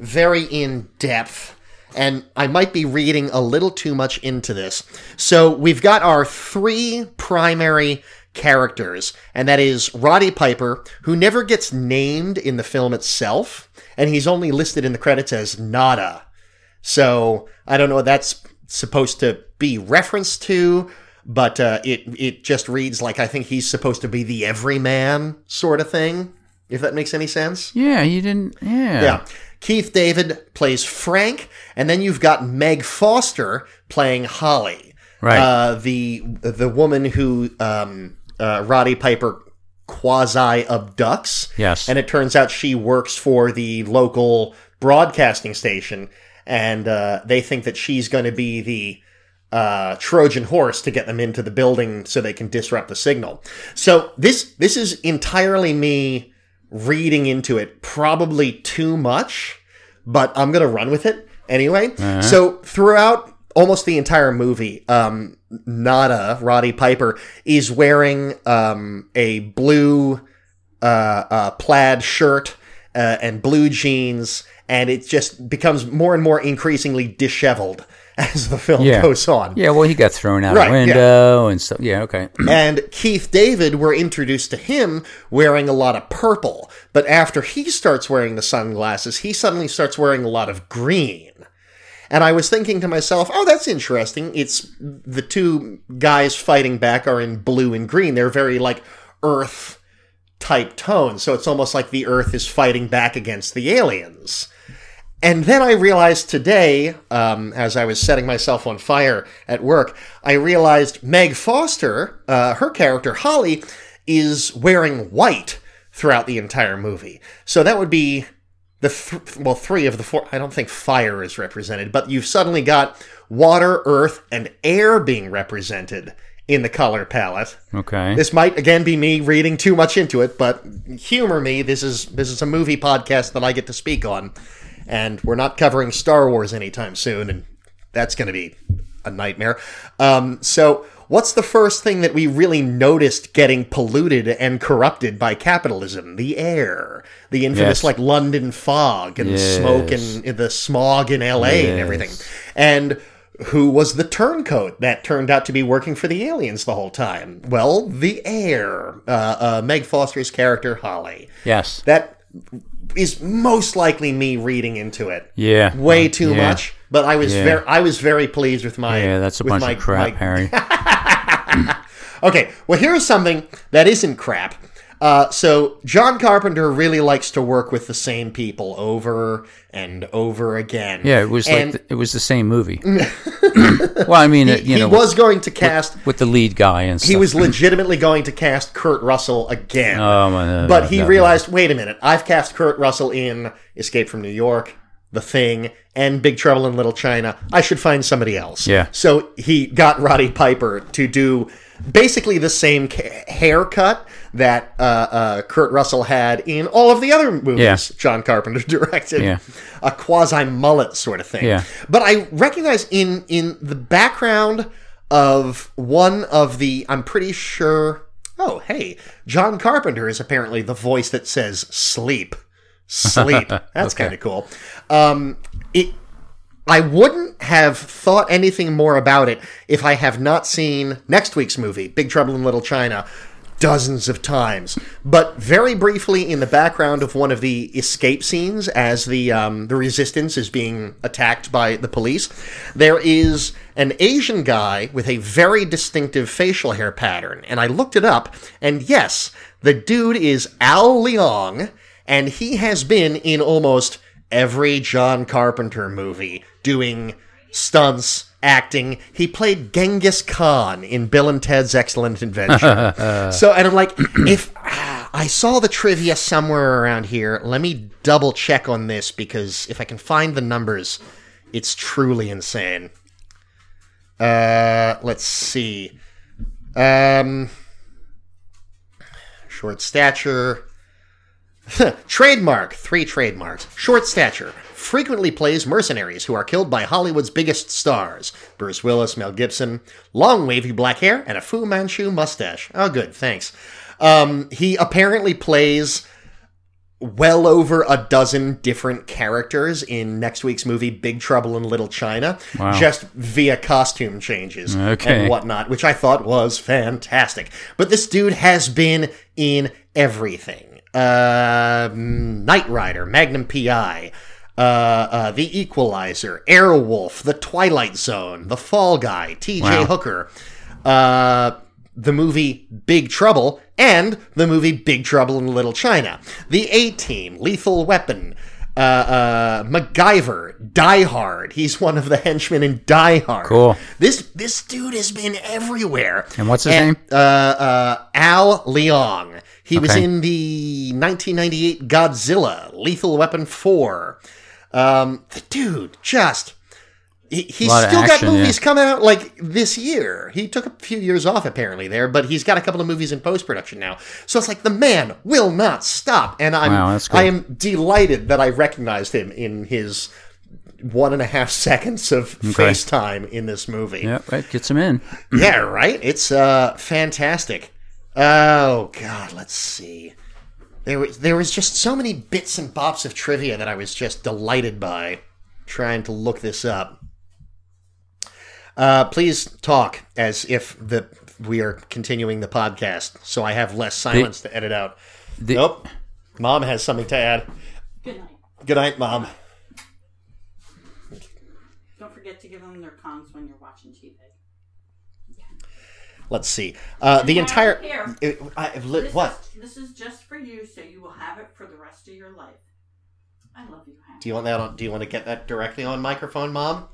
very 0.00 0.44
in 0.44 0.88
depth. 0.98 1.54
And 1.94 2.24
I 2.36 2.46
might 2.46 2.72
be 2.72 2.84
reading 2.84 3.30
a 3.30 3.40
little 3.40 3.70
too 3.70 3.94
much 3.94 4.18
into 4.18 4.54
this. 4.54 4.82
So 5.16 5.50
we've 5.50 5.82
got 5.82 6.02
our 6.02 6.24
three 6.24 7.06
primary 7.16 8.02
characters, 8.32 9.12
and 9.34 9.48
that 9.48 9.58
is 9.58 9.92
Roddy 9.94 10.30
Piper, 10.30 10.84
who 11.02 11.16
never 11.16 11.42
gets 11.42 11.72
named 11.72 12.38
in 12.38 12.56
the 12.56 12.62
film 12.62 12.94
itself, 12.94 13.68
and 13.96 14.08
he's 14.08 14.26
only 14.26 14.52
listed 14.52 14.84
in 14.84 14.92
the 14.92 14.98
credits 14.98 15.32
as 15.32 15.58
Nada. 15.58 16.22
So 16.80 17.48
I 17.66 17.76
don't 17.76 17.88
know 17.88 17.96
what 17.96 18.04
that's 18.04 18.42
supposed 18.68 19.20
to 19.20 19.44
be 19.58 19.76
referenced 19.76 20.42
to, 20.42 20.90
but 21.32 21.60
uh, 21.60 21.80
it 21.84 22.02
it 22.18 22.44
just 22.44 22.68
reads 22.68 23.00
like 23.00 23.18
I 23.18 23.26
think 23.26 23.46
he's 23.46 23.68
supposed 23.70 24.00
to 24.02 24.08
be 24.08 24.22
the 24.24 24.44
everyman 24.44 25.36
sort 25.46 25.80
of 25.80 25.88
thing. 25.90 26.32
If 26.68 26.80
that 26.82 26.94
makes 26.94 27.14
any 27.14 27.26
sense. 27.26 27.74
yeah, 27.74 28.02
you 28.02 28.20
didn't. 28.22 28.56
Yeah. 28.62 29.02
Yeah. 29.02 29.24
Keith 29.60 29.92
David 29.92 30.54
plays 30.54 30.84
Frank, 30.84 31.48
and 31.76 31.90
then 31.90 32.00
you've 32.00 32.20
got 32.20 32.44
Meg 32.46 32.82
Foster 32.84 33.66
playing 33.88 34.24
Holly, 34.24 34.94
Right. 35.20 35.38
Uh, 35.38 35.74
the 35.74 36.22
the 36.42 36.68
woman 36.68 37.04
who 37.04 37.50
um, 37.60 38.16
uh, 38.38 38.64
Roddy 38.66 38.94
Piper 38.94 39.42
quasi 39.86 40.62
abducts. 40.64 41.52
Yes. 41.58 41.88
and 41.88 41.98
it 41.98 42.06
turns 42.08 42.36
out 42.36 42.50
she 42.50 42.74
works 42.74 43.16
for 43.16 43.50
the 43.52 43.82
local 43.84 44.54
broadcasting 44.78 45.54
station, 45.54 46.08
and 46.46 46.88
uh, 46.88 47.20
they 47.24 47.40
think 47.40 47.64
that 47.64 47.76
she's 47.76 48.08
going 48.08 48.24
to 48.24 48.32
be 48.32 48.60
the 48.62 49.02
uh, 49.52 49.96
Trojan 49.96 50.44
horse 50.44 50.80
to 50.82 50.90
get 50.90 51.06
them 51.06 51.18
into 51.20 51.42
the 51.42 51.50
building 51.50 52.04
so 52.04 52.20
they 52.20 52.32
can 52.32 52.48
disrupt 52.48 52.88
the 52.88 52.96
signal. 52.96 53.42
So 53.74 54.12
this 54.16 54.54
this 54.58 54.76
is 54.76 55.00
entirely 55.00 55.72
me 55.72 56.32
reading 56.70 57.26
into 57.26 57.58
it, 57.58 57.82
probably 57.82 58.52
too 58.52 58.96
much, 58.96 59.58
but 60.06 60.32
I'm 60.36 60.52
gonna 60.52 60.68
run 60.68 60.90
with 60.90 61.04
it 61.06 61.28
anyway. 61.48 61.94
So 62.22 62.58
throughout 62.58 63.36
almost 63.56 63.86
the 63.86 63.98
entire 63.98 64.30
movie, 64.30 64.84
um, 64.88 65.36
Nada 65.66 66.38
Roddy 66.40 66.70
Piper 66.72 67.18
is 67.44 67.72
wearing 67.72 68.34
um, 68.46 69.10
a 69.16 69.40
blue 69.40 70.20
uh, 70.80 71.24
uh, 71.28 71.50
plaid 71.52 72.04
shirt 72.04 72.56
uh, 72.94 73.18
and 73.22 73.40
blue 73.42 73.68
jeans, 73.68 74.44
and 74.68 74.90
it 74.90 75.06
just 75.06 75.48
becomes 75.48 75.86
more 75.86 76.14
and 76.14 76.22
more 76.22 76.40
increasingly 76.40 77.08
disheveled. 77.08 77.84
as 78.18 78.50
the 78.50 78.58
film 78.58 78.82
Yeah. 78.84 79.00
goes 79.00 79.26
on. 79.28 79.54
Yeah, 79.56 79.70
well, 79.70 79.84
he 79.88 79.94
got 79.94 80.12
thrown 80.12 80.44
out 80.44 80.54
Right, 80.54 80.68
a 80.68 80.72
yeah. 80.72 80.78
window 80.86 81.46
and 81.46 81.58
stuff. 81.62 81.80
Yeah, 81.80 82.02
okay. 82.02 82.28
And 82.50 82.82
Keith 82.90 83.30
David, 83.30 83.76
we're 83.76 83.94
introduced 83.94 84.50
to 84.50 84.58
him 84.58 85.04
wearing 85.30 85.70
a 85.70 85.72
lot 85.72 85.96
of 85.96 86.10
purple. 86.10 86.70
But 86.92 87.06
after 87.06 87.40
he 87.40 87.70
starts 87.70 88.10
wearing 88.10 88.34
the 88.34 88.42
sunglasses, 88.42 89.18
he 89.18 89.32
suddenly 89.32 89.68
starts 89.68 89.96
wearing 89.96 90.22
a 90.22 90.28
lot 90.28 90.50
of 90.50 90.68
green. 90.68 91.30
And 92.10 92.22
I 92.22 92.32
was 92.32 92.50
thinking 92.50 92.80
to 92.82 92.88
myself, 92.88 93.30
oh, 93.32 93.46
that's 93.46 93.66
interesting. 93.68 94.32
It's 94.34 94.70
the 94.78 95.22
two 95.22 95.78
guys 95.98 96.36
fighting 96.36 96.76
back 96.76 97.06
are 97.06 97.22
in 97.22 97.38
blue 97.38 97.72
and 97.72 97.88
green. 97.88 98.16
They're 98.16 98.28
very 98.28 98.58
like 98.58 98.82
earth 99.22 99.79
type 100.40 100.74
tone. 100.74 101.18
So 101.18 101.34
it's 101.34 101.46
almost 101.46 101.74
like 101.74 101.90
the 101.90 102.06
earth 102.06 102.34
is 102.34 102.48
fighting 102.48 102.88
back 102.88 103.14
against 103.14 103.54
the 103.54 103.70
aliens. 103.70 104.48
And 105.22 105.44
then 105.44 105.60
I 105.60 105.72
realized 105.72 106.30
today, 106.30 106.94
um, 107.10 107.52
as 107.52 107.76
I 107.76 107.84
was 107.84 108.00
setting 108.00 108.24
myself 108.24 108.66
on 108.66 108.78
fire 108.78 109.26
at 109.46 109.62
work, 109.62 109.96
I 110.24 110.32
realized 110.32 111.02
Meg 111.02 111.36
Foster, 111.36 112.22
uh, 112.26 112.54
her 112.54 112.70
character 112.70 113.14
Holly, 113.14 113.62
is 114.06 114.54
wearing 114.54 115.10
white 115.10 115.60
throughout 115.92 116.26
the 116.26 116.38
entire 116.38 116.78
movie. 116.78 117.20
So 117.44 117.62
that 117.62 117.78
would 117.78 117.90
be 117.90 118.24
the 118.80 118.88
th- 118.88 119.36
well, 119.36 119.54
three 119.54 119.84
of 119.84 119.98
the 119.98 120.02
four. 120.02 120.26
I 120.32 120.38
don't 120.38 120.54
think 120.54 120.70
fire 120.70 121.22
is 121.22 121.36
represented, 121.36 121.92
but 121.92 122.08
you've 122.08 122.26
suddenly 122.26 122.62
got 122.62 122.96
water, 123.28 123.82
earth, 123.84 124.22
and 124.32 124.50
air 124.64 124.98
being 125.00 125.30
represented 125.30 126.14
in 126.50 126.62
the 126.62 126.68
color 126.68 127.04
palette. 127.04 127.56
Okay. 127.72 128.16
This 128.16 128.32
might 128.32 128.58
again 128.58 128.82
be 128.82 128.96
me 128.96 129.20
reading 129.20 129.56
too 129.56 129.76
much 129.76 129.96
into 129.96 130.20
it, 130.20 130.36
but 130.36 130.64
humor 130.98 131.40
me. 131.40 131.62
This 131.62 131.84
is 131.84 132.06
this 132.06 132.28
is 132.28 132.42
a 132.42 132.46
movie 132.46 132.76
podcast 132.76 133.32
that 133.34 133.44
I 133.44 133.52
get 133.52 133.68
to 133.68 133.72
speak 133.72 134.04
on, 134.04 134.32
and 134.88 135.20
we're 135.22 135.36
not 135.36 135.56
covering 135.56 135.92
Star 135.92 136.28
Wars 136.28 136.52
anytime 136.52 136.96
soon, 136.96 137.30
and 137.30 137.44
that's 137.92 138.16
going 138.16 138.26
to 138.26 138.32
be 138.32 138.56
a 139.04 139.10
nightmare. 139.12 139.58
Um, 140.00 140.42
so, 140.42 140.84
what's 141.06 141.32
the 141.32 141.42
first 141.42 141.84
thing 141.84 142.00
that 142.00 142.14
we 142.14 142.26
really 142.26 142.62
noticed 142.62 143.32
getting 143.32 143.64
polluted 143.64 144.26
and 144.26 144.60
corrupted 144.60 145.20
by 145.20 145.36
capitalism? 145.36 146.16
The 146.16 146.36
air, 146.36 147.04
the 147.30 147.46
infamous 147.46 147.78
Yes. 147.78 147.84
like 147.84 147.98
London 148.00 148.50
fog 148.50 149.20
and 149.20 149.30
the 149.30 149.38
smoke 149.38 149.92
and 149.92 150.24
the 150.36 150.50
smog 150.50 151.12
in 151.12 151.22
L.A. 151.22 151.70
and 151.70 151.78
everything, 151.78 152.10
and 152.56 153.00
who 153.46 153.70
was 153.70 153.94
the 153.94 154.04
turncoat 154.04 154.80
that 154.80 155.02
turned 155.04 155.30
out 155.30 155.44
to 155.46 155.52
be 155.52 155.62
working 155.62 155.94
for 155.94 156.08
the 156.08 156.24
aliens 156.24 156.64
the 156.64 156.74
whole 156.74 156.90
time? 156.90 157.42
Well, 157.48 157.88
the 157.88 158.20
air, 158.26 158.94
Uh, 159.08 159.10
uh, 159.10 159.62
Meg 159.64 159.84
Foster's 159.84 160.30
character, 160.30 160.76
Holly. 160.76 161.28
yes. 161.44 161.82
That 161.86 162.16
is 162.96 163.20
most 163.20 163.76
likely 163.76 164.12
me 164.12 164.36
reading 164.36 164.76
into 164.76 165.08
it. 165.10 165.30
Yeah. 165.36 165.74
Way 165.76 166.08
too 166.08 166.30
Yeah. 166.34 166.48
much. 166.48 166.74
But 166.90 167.04
I 167.04 167.16
was 167.16 167.34
Yeah. 167.34 167.44
very, 167.44 167.62
I 167.66 167.80
was 167.80 167.98
very 167.98 168.26
pleased 168.28 168.64
with 168.64 168.76
my. 168.78 168.98
Yeah, 169.02 169.18
that's 169.20 169.40
a 169.40 169.44
bunch 169.44 169.60
my- 169.62 169.72
of 169.72 169.78
crap, 169.78 170.12
my- 170.12 170.18
Harry. 170.18 170.50
Okay, 172.22 172.50
well, 172.66 172.78
here's 172.78 173.06
something 173.06 173.46
that 173.70 173.88
isn't 173.88 174.16
crap. 174.16 174.54
Uh, 175.00 175.30
so 175.30 175.78
John 175.84 176.18
Carpenter 176.18 176.70
really 176.70 177.00
likes 177.00 177.30
to 177.30 177.40
work 177.40 177.72
with 177.72 177.86
the 177.86 177.94
same 177.94 178.30
people 178.32 178.74
over 178.76 179.46
and 179.70 180.04
over 180.12 180.58
again. 180.58 181.00
Yeah, 181.04 181.22
it 181.22 181.30
was 181.30 181.48
And 181.48 181.72
like 181.72 181.88
the, 181.88 181.94
it 181.94 181.96
was 181.96 182.12
the 182.12 182.20
same 182.20 182.46
movie. 182.48 182.80
well, 182.84 184.12
I 184.14 184.26
mean, 184.26 184.48
he, 184.48 184.54
you 184.58 184.74
he 184.74 184.78
know, 184.80 184.88
was 184.88 185.14
going 185.14 185.40
to 185.42 185.50
cast. 185.50 186.04
with 186.04 186.18
the 186.18 186.26
lead 186.26 186.54
guy 186.54 186.82
and 186.82 187.00
stuff. 187.00 187.08
He 187.08 187.16
was 187.16 187.34
legitimately 187.46 187.96
going 187.96 188.24
to 188.24 188.32
cast 188.32 188.74
Kurt 188.74 189.02
Russell 189.02 189.48
again. 189.48 189.98
Oh, 189.98 190.30
my, 190.30 190.66
but 190.66 190.90
he 190.90 190.98
no, 190.98 191.04
no. 191.04 191.08
realized, 191.08 191.48
wait 191.48 191.70
a 191.70 191.74
minute, 191.74 191.96
I've 192.02 192.26
cast 192.26 192.54
Kurt 192.54 192.78
Russell 192.78 193.10
in 193.10 193.52
Escape 193.76 194.08
from 194.08 194.20
New 194.20 194.28
York, 194.28 194.74
The 195.12 195.22
Thing, 195.22 195.70
and 195.96 196.20
Big 196.20 196.36
Trouble 196.36 196.66
in 196.66 196.76
Little 196.76 196.92
China. 196.92 197.38
I 197.52 197.62
should 197.62 197.80
find 197.80 198.04
somebody 198.04 198.36
else. 198.36 198.66
Yeah. 198.66 198.88
So 198.92 199.30
he 199.38 199.66
got 199.66 199.98
Roddy 199.98 200.30
Piper 200.30 200.80
to 200.92 201.08
do 201.08 201.48
basically 201.90 202.36
the 202.38 202.50
same 202.50 202.88
ca- 202.88 203.24
haircut 203.28 204.06
that 204.34 204.74
uh, 204.78 204.82
uh, 204.82 205.42
Kurt 205.42 205.72
Russell 205.72 206.04
had 206.04 206.40
in 206.46 206.66
all 206.68 206.90
of 206.90 207.00
the 207.00 207.12
other 207.12 207.30
movies 207.32 207.60
Yeah. 207.90 207.96
John 207.98 208.22
Carpenter 208.22 208.60
directed. 208.66 209.22
Yeah. 209.22 209.38
A 209.82 209.90
quasi 209.90 210.44
mullet 210.44 210.96
sort 210.96 211.20
of 211.20 211.26
thing. 211.26 211.44
Yeah. 211.44 211.64
But 211.88 212.02
I 212.02 212.28
recognize 212.30 212.86
in 212.90 213.24
in 213.28 213.56
the 213.60 213.74
background 213.74 214.70
of 215.10 215.72
one 215.74 216.24
of 216.24 216.58
the 216.58 216.86
I'm 216.88 217.02
pretty 217.02 217.32
sure 217.32 218.06
oh 218.38 218.60
hey, 218.60 218.96
John 219.26 219.58
Carpenter 219.58 220.08
is 220.08 220.20
apparently 220.20 220.62
the 220.62 220.74
voice 220.74 221.10
that 221.10 221.26
says 221.26 221.60
sleep. 221.70 222.36
Sleep. 222.86 223.48
That's 223.74 223.94
Okay. 223.94 224.04
kind 224.04 224.14
of 224.14 224.20
cool. 224.20 224.46
Um 224.88 225.38
it 225.74 225.88
I 226.68 226.78
wouldn't 226.80 227.42
have 227.42 227.76
thought 227.78 228.30
anything 228.30 228.74
more 228.74 228.96
about 228.96 229.28
it 229.28 229.40
if 229.66 229.84
I 229.84 229.94
have 229.94 230.20
not 230.20 230.46
seen 230.46 230.98
next 231.08 231.34
week's 231.34 231.58
movie, 231.58 231.88
Big 231.88 232.10
Trouble 232.10 232.36
in 232.36 232.44
Little 232.44 232.60
China, 232.60 233.06
dozens 233.60 234.08
of 234.08 234.22
times. 234.22 234.76
But 235.04 235.36
very 235.36 235.76
briefly, 235.76 236.28
in 236.28 236.40
the 236.40 236.46
background 236.46 237.04
of 237.04 237.14
one 237.14 237.30
of 237.30 237.40
the 237.40 237.66
escape 237.66 238.24
scenes, 238.24 238.66
as 238.68 239.04
the 239.04 239.30
um, 239.30 239.68
the 239.68 239.76
resistance 239.76 240.36
is 240.36 240.50
being 240.50 240.96
attacked 241.04 241.52
by 241.52 241.76
the 241.76 241.86
police, 241.86 242.28
there 242.74 242.98
is 242.98 243.52
an 243.76 243.92
Asian 244.00 244.42
guy 244.42 244.90
with 244.92 245.08
a 245.08 245.18
very 245.18 245.64
distinctive 245.64 246.28
facial 246.28 246.72
hair 246.72 246.90
pattern, 246.90 247.44
and 247.46 247.60
I 247.60 247.66
looked 247.66 247.94
it 247.94 248.04
up, 248.04 248.34
and 248.60 248.82
yes, 248.82 249.30
the 249.60 249.74
dude 249.74 250.16
is 250.16 250.52
Al 250.60 251.02
Leong, 251.02 251.70
and 252.06 252.28
he 252.28 252.56
has 252.56 252.82
been 252.82 253.16
in 253.16 253.40
almost 253.40 253.98
every 254.32 254.80
John 254.80 255.24
Carpenter 255.24 255.88
movie 255.88 256.44
doing 256.62 257.14
stunts, 257.50 258.29
acting. 258.42 258.98
He 259.12 259.26
played 259.26 259.72
Genghis 259.72 260.22
Khan 260.22 260.84
in 260.84 261.06
Bill 261.06 261.28
and 261.28 261.42
Ted's 261.42 261.74
Excellent 261.74 262.22
Adventure. 262.22 262.94
so, 263.32 263.52
and 263.52 263.66
I'm 263.66 263.74
like, 263.74 263.92
if 264.26 264.52
ah, 264.56 265.10
I 265.12 265.26
saw 265.26 265.60
the 265.60 265.68
trivia 265.68 266.16
somewhere 266.16 266.82
around 266.82 267.06
here, 267.06 267.40
let 267.44 267.60
me 267.60 267.90
double 268.02 268.32
check 268.32 268.68
on 268.68 268.86
this 268.86 269.10
because 269.10 269.66
if 269.68 269.80
I 269.80 269.84
can 269.84 269.98
find 269.98 270.34
the 270.34 270.40
numbers, 270.40 270.98
it's 271.52 271.74
truly 271.74 272.30
insane. 272.30 272.90
Uh, 274.18 274.96
let's 275.02 275.24
see. 275.24 275.98
Um, 276.76 277.50
short 279.48 279.80
stature. 279.80 280.66
Trademark. 282.06 282.74
Three 282.74 283.04
trademarks. 283.04 283.66
Short 283.76 284.06
stature. 284.06 284.52
Frequently 284.80 285.30
plays 285.30 285.66
mercenaries 285.66 286.24
who 286.24 286.32
are 286.34 286.42
killed 286.42 286.70
by 286.70 286.82
Hollywood's 286.84 287.28
biggest 287.30 287.70
stars. 287.70 288.32
Bruce 288.56 288.82
Willis, 288.82 289.14
Mel 289.16 289.30
Gibson. 289.30 289.80
Long 290.14 290.46
wavy 290.46 290.72
black 290.72 290.98
hair 290.98 291.22
and 291.26 291.36
a 291.36 291.40
Fu 291.42 291.66
Manchu 291.66 292.10
mustache. 292.10 292.70
Oh, 292.74 292.88
good. 292.88 293.14
Thanks. 293.14 293.52
Um, 294.00 294.48
he 294.50 294.76
apparently 294.76 295.34
plays 295.34 296.08
well 296.98 297.46
over 297.46 297.84
a 297.88 298.06
dozen 298.10 298.54
different 298.62 299.06
characters 299.06 299.82
in 299.82 300.18
next 300.18 300.44
week's 300.44 300.64
movie 300.66 300.90
Big 300.90 301.20
Trouble 301.20 301.56
in 301.56 301.62
Little 301.62 301.88
China, 301.88 302.38
Wow. 302.58 302.72
just 302.72 303.02
via 303.14 303.56
costume 303.58 304.18
changes 304.18 304.74
Okay. 304.76 305.20
and 305.20 305.28
whatnot, 305.30 305.68
which 305.70 305.84
I 305.84 305.92
thought 305.92 306.24
was 306.24 306.58
fantastic. 306.58 307.50
But 307.76 307.90
this 307.90 308.06
dude 308.06 308.32
has 308.32 308.68
been 308.70 309.10
in 309.36 309.70
everything. 309.94 310.80
Uh, 310.92 311.88
Knight 311.94 312.68
Rider, 312.68 313.06
Magnum 313.06 313.44
PI, 313.46 314.12
uh, 314.60 315.08
uh, 315.10 315.30
The 315.32 315.58
Equalizer, 315.58 316.42
Airwolf, 316.46 317.22
The 317.22 317.32
Twilight 317.32 317.96
Zone, 317.96 318.48
The 318.48 318.58
Fall 318.58 318.98
Guy, 318.98 319.34
T.J. 319.40 319.62
Wow. 319.62 319.86
Hooker, 319.86 320.28
uh, 320.84 321.52
the 321.96 322.12
movie 322.12 322.68
Big 322.86 323.08
Trouble, 323.08 323.60
and 323.78 324.18
the 324.34 324.46
movie 324.46 324.72
Big 324.72 325.04
Trouble 325.04 325.38
in 325.38 325.46
Little 325.46 325.72
China, 325.72 326.20
The 326.50 326.68
A 326.70 326.90
Team, 326.90 327.38
Lethal 327.38 327.86
Weapon, 327.86 328.34
uh, 328.76 328.80
uh, 328.80 329.62
MacGyver, 329.64 330.72
Die 330.74 331.02
Hard. 331.04 331.54
He's 331.54 331.80
one 331.80 331.96
of 331.96 332.08
the 332.10 332.18
henchmen 332.18 332.62
in 332.62 332.82
Die 332.84 333.18
Hard. 333.20 333.46
Cool. 333.46 333.76
This 333.98 334.30
this 334.34 334.62
dude 334.62 334.94
has 334.94 335.10
been 335.10 335.36
everywhere. 335.42 336.26
And 336.38 336.48
what's 336.48 336.64
his 336.64 336.74
And, 336.74 336.96
name? 336.96 337.06
Uh, 337.10 337.14
uh, 337.16 338.04
Al 338.14 338.62
Leong. 338.64 339.40
He 339.64 339.78
was 339.78 339.94
in 339.96 340.20
the 340.20 340.92
1998 340.94 341.88
Godzilla, 341.88 342.70
Lethal 342.74 343.16
Weapon 343.16 343.46
4. 343.46 344.18
Um, 344.72 345.24
the 345.30 345.40
dude 345.48 345.96
just. 346.02 346.54
He, 347.30 347.42
he's 347.42 347.72
still 347.72 348.04
got 348.06 348.22
movies 348.24 348.58
yeah. 348.58 348.64
coming 348.64 348.82
out 348.82 349.02
like 349.02 349.36
this 349.36 349.78
year. 349.78 350.32
He 350.34 350.48
took 350.48 350.66
a 350.66 350.70
few 350.70 350.98
years 350.98 351.26
off 351.26 351.46
apparently 351.46 351.86
there, 351.86 352.08
but 352.08 352.24
he's 352.24 352.42
got 352.42 352.58
a 352.58 352.60
couple 352.60 352.80
of 352.80 352.88
movies 352.88 353.12
in 353.12 353.20
post 353.20 353.46
production 353.46 353.78
now. 353.78 353.98
So 354.26 354.40
it's 354.40 354.48
like 354.48 354.64
the 354.64 354.70
man 354.70 355.14
will 355.22 355.52
not 355.52 355.84
stop, 355.84 356.34
and 356.40 356.56
I'm 356.56 356.72
wow, 356.72 356.98
cool. 356.98 357.20
I 357.20 357.22
am 357.24 357.54
delighted 357.56 358.26
that 358.28 358.40
I 358.40 358.48
recognized 358.48 359.14
him 359.14 359.30
in 359.30 359.62
his 359.62 360.08
one 360.82 361.12
and 361.12 361.22
a 361.22 361.26
half 361.26 361.50
seconds 361.50 362.10
of 362.10 362.36
FaceTime 362.40 363.28
in 363.28 363.46
this 363.46 363.68
movie. 363.68 364.00
Yeah, 364.00 364.22
right. 364.32 364.48
Gets 364.50 364.68
him 364.68 364.78
in. 364.78 365.00
Yeah, 365.32 365.58
right. 365.58 366.00
It's 366.02 366.32
uh 366.32 366.74
fantastic. 366.78 367.72
Oh 368.16 368.90
God, 368.92 369.32
let's 369.32 369.54
see. 369.54 370.14
There 370.90 370.98
was 370.98 371.18
there 371.20 371.36
was 371.36 371.52
just 371.52 371.76
so 371.76 371.94
many 371.94 372.12
bits 372.12 372.58
and 372.58 372.74
bops 372.74 373.06
of 373.06 373.14
trivia 373.14 373.56
that 373.56 373.68
I 373.68 373.76
was 373.76 373.94
just 373.94 374.24
delighted 374.24 374.80
by. 374.80 375.20
Trying 375.64 376.02
to 376.02 376.10
look 376.10 376.40
this 376.40 376.64
up. 376.64 377.00
Uh, 378.76 379.04
please 379.04 379.44
talk 379.62 380.04
as 380.16 380.44
if 380.46 380.76
the 380.84 381.06
we 381.38 381.60
are 381.60 381.74
continuing 381.90 382.40
the 382.40 382.48
podcast, 382.48 383.24
so 383.24 383.44
I 383.44 383.52
have 383.52 383.72
less 383.76 383.94
silence 383.94 384.40
to 384.40 384.52
edit 384.52 384.72
out. 384.72 384.98
The- 385.38 385.54
nope. 385.54 385.86
Mom 386.40 386.62
has 386.62 386.82
something 386.82 387.06
to 387.06 387.16
add. 387.16 387.46
Good 388.02 388.18
night. 388.18 388.28
Good 388.66 388.74
night, 388.74 388.98
Mom. 388.98 389.28
Don't 392.00 392.12
forget 392.12 392.40
to 392.40 392.48
give 392.48 392.62
them 392.62 392.80
their 392.80 392.94
congs 393.04 393.32
when 393.32 393.46
you're 393.46 393.58
watching 393.60 393.92
TV. 393.92 394.14
Let's 396.30 396.48
see. 396.48 396.74
Uh, 397.00 397.22
the 397.22 397.38
entire. 397.38 397.72
it 397.74 397.84
here. 397.84 398.16
It- 398.20 398.42
I've 398.56 398.86
lit, 398.86 399.12
what? 399.14 399.49
Is, 399.62 399.74
this 399.74 399.76
is 399.76 399.92
just 399.92 400.22
for 400.24 400.38
you, 400.38 400.64
so 400.64 400.80
you 400.80 401.00
will 401.00 401.10
have 401.10 401.38
it 401.38 401.48
for 401.54 401.66
the 401.66 401.76
rest 401.76 402.08
of 402.08 402.14
your 402.14 402.30
life. 402.30 402.54
I 403.56 403.68
love 403.68 403.82
you, 403.86 403.94
Hank. 404.06 404.22
Do 404.22 404.28
you 404.28 404.34
want 404.34 404.44
that? 404.46 404.60
On, 404.60 404.76
do 404.76 404.84
you 404.84 404.90
want 404.90 405.02
to 405.02 405.08
get 405.08 405.24
that 405.26 405.46
directly 405.46 405.84
on 405.84 406.00
microphone, 406.00 406.52
Mom? 406.52 406.88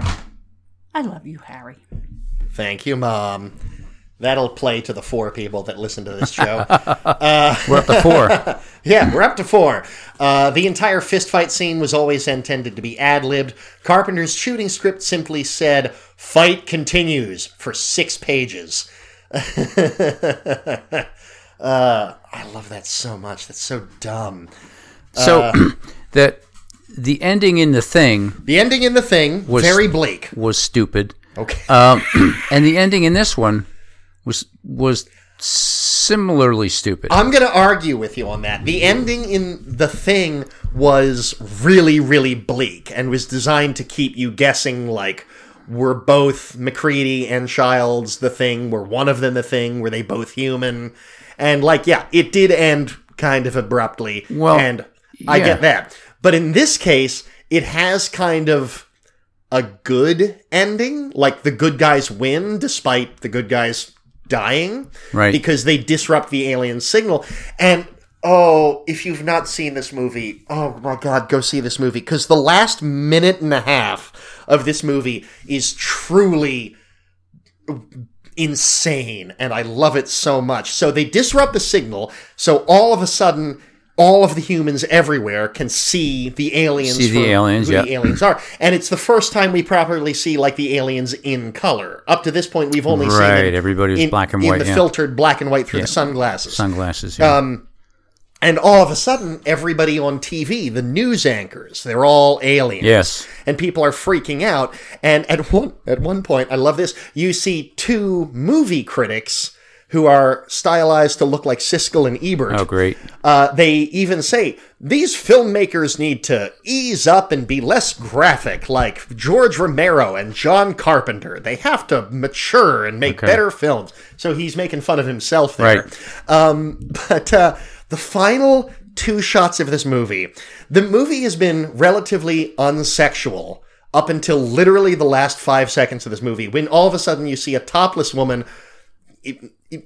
I 0.00 1.02
love 1.02 1.26
you, 1.26 1.38
Harry. 1.38 1.76
Thank 2.52 2.86
you, 2.86 2.96
Mom. 2.96 3.52
That'll 4.18 4.48
play 4.48 4.80
to 4.80 4.94
the 4.94 5.02
four 5.02 5.30
people 5.30 5.62
that 5.64 5.78
listen 5.78 6.06
to 6.06 6.12
this 6.12 6.30
show. 6.30 6.64
We're 7.68 7.78
up 7.78 7.86
to 7.86 8.00
four. 8.02 8.62
Yeah, 8.86 9.12
we're 9.12 9.22
up 9.22 9.34
to 9.38 9.42
four. 9.42 9.82
Uh, 10.20 10.50
the 10.50 10.68
entire 10.68 11.00
fistfight 11.00 11.50
scene 11.50 11.80
was 11.80 11.92
always 11.92 12.28
intended 12.28 12.76
to 12.76 12.82
be 12.82 12.96
ad 13.00 13.24
libbed. 13.24 13.52
Carpenter's 13.82 14.32
shooting 14.32 14.68
script 14.68 15.02
simply 15.02 15.42
said, 15.42 15.92
Fight 15.92 16.66
continues 16.66 17.46
for 17.46 17.74
six 17.74 18.16
pages. 18.16 18.88
uh, 21.60 22.14
I 22.32 22.46
love 22.52 22.68
that 22.68 22.86
so 22.86 23.16
much. 23.18 23.46
That's 23.46 23.60
so 23.60 23.86
dumb. 24.00 24.48
So 25.12 25.42
Uh. 25.42 25.70
that 26.12 26.40
the 26.98 27.20
ending 27.22 27.58
in 27.58 27.72
the 27.72 27.82
thing 27.82 28.32
The 28.44 28.58
ending 28.58 28.82
in 28.82 28.94
the 28.94 29.02
thing, 29.02 29.46
Was- 29.46 29.64
very 29.64 29.88
bleak. 29.88 30.30
was 30.34 30.56
stupid, 30.58 31.14
Okay. 31.36 31.60
um, 31.68 32.02
and 32.50 32.64
the 32.64 32.78
ending 32.78 33.04
in 33.04 33.12
this 33.14 33.36
one 33.36 33.66
was 34.24 34.46
was 34.64 35.06
similarly 35.38 36.68
stupid. 36.68 37.12
I'm 37.12 37.30
going 37.30 37.42
to 37.44 37.52
argue 37.54 37.96
with 37.96 38.16
you 38.16 38.28
on 38.30 38.42
that. 38.42 38.64
The 38.64 38.82
ending 38.82 39.28
in 39.28 39.62
The 39.66 39.88
Thing 39.88 40.44
was 40.74 41.34
really, 41.62 42.00
really 42.00 42.34
bleak 42.34 42.90
and 42.94 43.10
was 43.10 43.26
designed 43.26 43.76
to 43.76 43.84
keep 43.84 44.16
you 44.16 44.30
guessing, 44.30 44.88
like, 44.88 45.26
were 45.68 45.94
both 45.94 46.56
MacReady 46.56 47.28
and 47.28 47.48
Childs 47.48 48.18
the 48.18 48.30
Thing? 48.30 48.70
Were 48.70 48.82
one 48.82 49.08
of 49.08 49.20
them 49.20 49.34
the 49.34 49.42
Thing? 49.42 49.80
Were 49.80 49.90
they 49.90 50.02
both 50.02 50.32
human? 50.32 50.92
And, 51.38 51.62
like, 51.62 51.86
yeah, 51.86 52.06
it 52.12 52.32
did 52.32 52.50
end 52.50 52.96
kind 53.16 53.46
of 53.46 53.56
abruptly. 53.56 54.26
Well, 54.30 54.58
and 54.58 54.84
I 55.28 55.40
get 55.40 55.60
that. 55.62 55.96
But 56.22 56.34
in 56.34 56.52
this 56.52 56.76
case, 56.76 57.28
it 57.50 57.62
has 57.62 58.08
kind 58.08 58.48
of 58.48 58.88
a 59.52 59.62
good 59.62 60.40
ending. 60.50 61.10
Like, 61.14 61.42
the 61.42 61.50
good 61.50 61.78
guys 61.78 62.10
win 62.10 62.58
despite 62.58 63.20
the 63.20 63.28
good 63.28 63.48
guys 63.48 63.92
dying 64.28 64.90
Right. 65.12 65.30
because 65.32 65.64
they 65.64 65.78
disrupt 65.78 66.30
the 66.30 66.48
alien 66.50 66.80
signal. 66.80 67.24
And 67.58 67.86
oh, 68.24 68.82
if 68.88 69.06
you've 69.06 69.22
not 69.22 69.46
seen 69.46 69.74
this 69.74 69.92
movie, 69.92 70.44
oh 70.50 70.76
my 70.82 70.96
god, 70.96 71.28
go 71.28 71.40
see 71.40 71.60
this 71.60 71.78
movie 71.78 72.00
because 72.00 72.26
the 72.26 72.34
last 72.34 72.82
minute 72.82 73.40
and 73.40 73.54
a 73.54 73.60
half 73.60 74.44
of 74.48 74.64
this 74.64 74.82
movie 74.82 75.24
is 75.46 75.72
truly 75.74 76.74
insane 78.36 79.34
and 79.38 79.52
I 79.52 79.62
love 79.62 79.96
it 79.96 80.08
so 80.08 80.40
much. 80.40 80.70
So 80.70 80.90
they 80.90 81.04
disrupt 81.04 81.52
the 81.52 81.60
signal, 81.60 82.12
so 82.36 82.58
all 82.68 82.92
of 82.92 83.02
a 83.02 83.06
sudden 83.06 83.60
all 83.96 84.24
of 84.24 84.34
the 84.34 84.40
humans 84.40 84.84
everywhere 84.84 85.48
can 85.48 85.68
see 85.68 86.28
the 86.28 86.54
aliens 86.56 86.96
See 86.96 87.10
the 87.10 87.30
aliens, 87.30 87.68
who 87.68 87.74
yeah. 87.74 87.82
the 87.82 87.92
aliens 87.94 88.22
are. 88.22 88.40
And 88.60 88.74
it's 88.74 88.88
the 88.90 88.96
first 88.96 89.32
time 89.32 89.52
we 89.52 89.62
properly 89.62 90.12
see 90.12 90.36
like 90.36 90.56
the 90.56 90.76
aliens 90.76 91.14
in 91.14 91.52
color. 91.52 92.04
Up 92.06 92.22
to 92.24 92.30
this 92.30 92.46
point 92.46 92.74
we've 92.74 92.86
only 92.86 93.08
seen 93.08 93.18
Right, 93.18 93.42
them 93.44 93.54
everybody 93.54 93.92
was 93.92 94.00
in, 94.00 94.10
black 94.10 94.34
and 94.34 94.42
in 94.42 94.50
white, 94.50 94.58
the 94.58 94.66
yeah. 94.66 94.74
filtered 94.74 95.16
black 95.16 95.40
and 95.40 95.50
white 95.50 95.66
through 95.66 95.80
the 95.80 95.86
sunglasses. 95.86 96.54
Sunglasses. 96.54 97.18
Yeah. 97.18 97.36
Um, 97.36 97.68
and 98.42 98.58
all 98.58 98.82
of 98.82 98.90
a 98.90 98.96
sudden, 98.96 99.40
everybody 99.46 99.98
on 99.98 100.18
TV, 100.20 100.72
the 100.72 100.82
news 100.82 101.24
anchors, 101.26 101.82
they're 101.82 102.04
all 102.04 102.38
aliens. 102.42 102.84
yes. 102.84 103.26
And 103.46 103.56
people 103.56 103.84
are 103.84 103.92
freaking 103.92 104.42
out. 104.42 104.74
And 105.02 105.24
at 105.30 105.52
one 105.52 105.72
at 105.86 106.00
one 106.00 106.22
point, 106.22 106.50
I 106.52 106.56
love 106.56 106.76
this. 106.76 106.94
You 107.14 107.32
see 107.32 107.72
two 107.76 108.30
movie 108.32 108.84
critics 108.84 109.52
who 109.90 110.04
are 110.06 110.44
stylized 110.48 111.16
to 111.18 111.24
look 111.24 111.46
like 111.46 111.60
Siskel 111.60 112.08
and 112.08 112.18
Ebert. 112.22 112.54
Oh, 112.58 112.64
great. 112.64 112.96
Uh, 113.22 113.52
they 113.54 113.72
even 113.72 114.20
say 114.20 114.58
these 114.80 115.14
filmmakers 115.14 115.96
need 115.96 116.24
to 116.24 116.52
ease 116.64 117.06
up 117.06 117.30
and 117.30 117.46
be 117.46 117.60
less 117.60 117.92
graphic, 117.94 118.68
like 118.68 119.14
George 119.16 119.58
Romero 119.60 120.16
and 120.16 120.34
John 120.34 120.74
Carpenter. 120.74 121.38
They 121.38 121.54
have 121.54 121.86
to 121.86 122.08
mature 122.10 122.84
and 122.84 122.98
make 122.98 123.18
Okay. 123.22 123.28
better 123.28 123.48
films. 123.52 123.92
So 124.16 124.34
he's 124.34 124.56
making 124.56 124.80
fun 124.80 124.98
of 124.98 125.06
himself 125.06 125.56
there. 125.56 125.82
Right. 125.84 126.00
Um, 126.28 126.90
but 127.08 127.32
uh, 127.32 127.54
the 127.88 127.96
final 127.96 128.70
two 128.94 129.20
shots 129.20 129.60
of 129.60 129.70
this 129.70 129.84
movie, 129.84 130.28
the 130.70 130.82
movie 130.82 131.22
has 131.22 131.36
been 131.36 131.70
relatively 131.72 132.54
unsexual 132.58 133.60
up 133.94 134.08
until 134.08 134.38
literally 134.38 134.94
the 134.94 135.04
last 135.04 135.38
five 135.38 135.70
seconds 135.70 136.06
of 136.06 136.10
this 136.10 136.22
movie, 136.22 136.48
when 136.48 136.68
all 136.68 136.86
of 136.86 136.94
a 136.94 136.98
sudden 136.98 137.26
you 137.26 137.36
see 137.36 137.54
a 137.54 137.60
topless 137.60 138.12
woman 138.12 138.44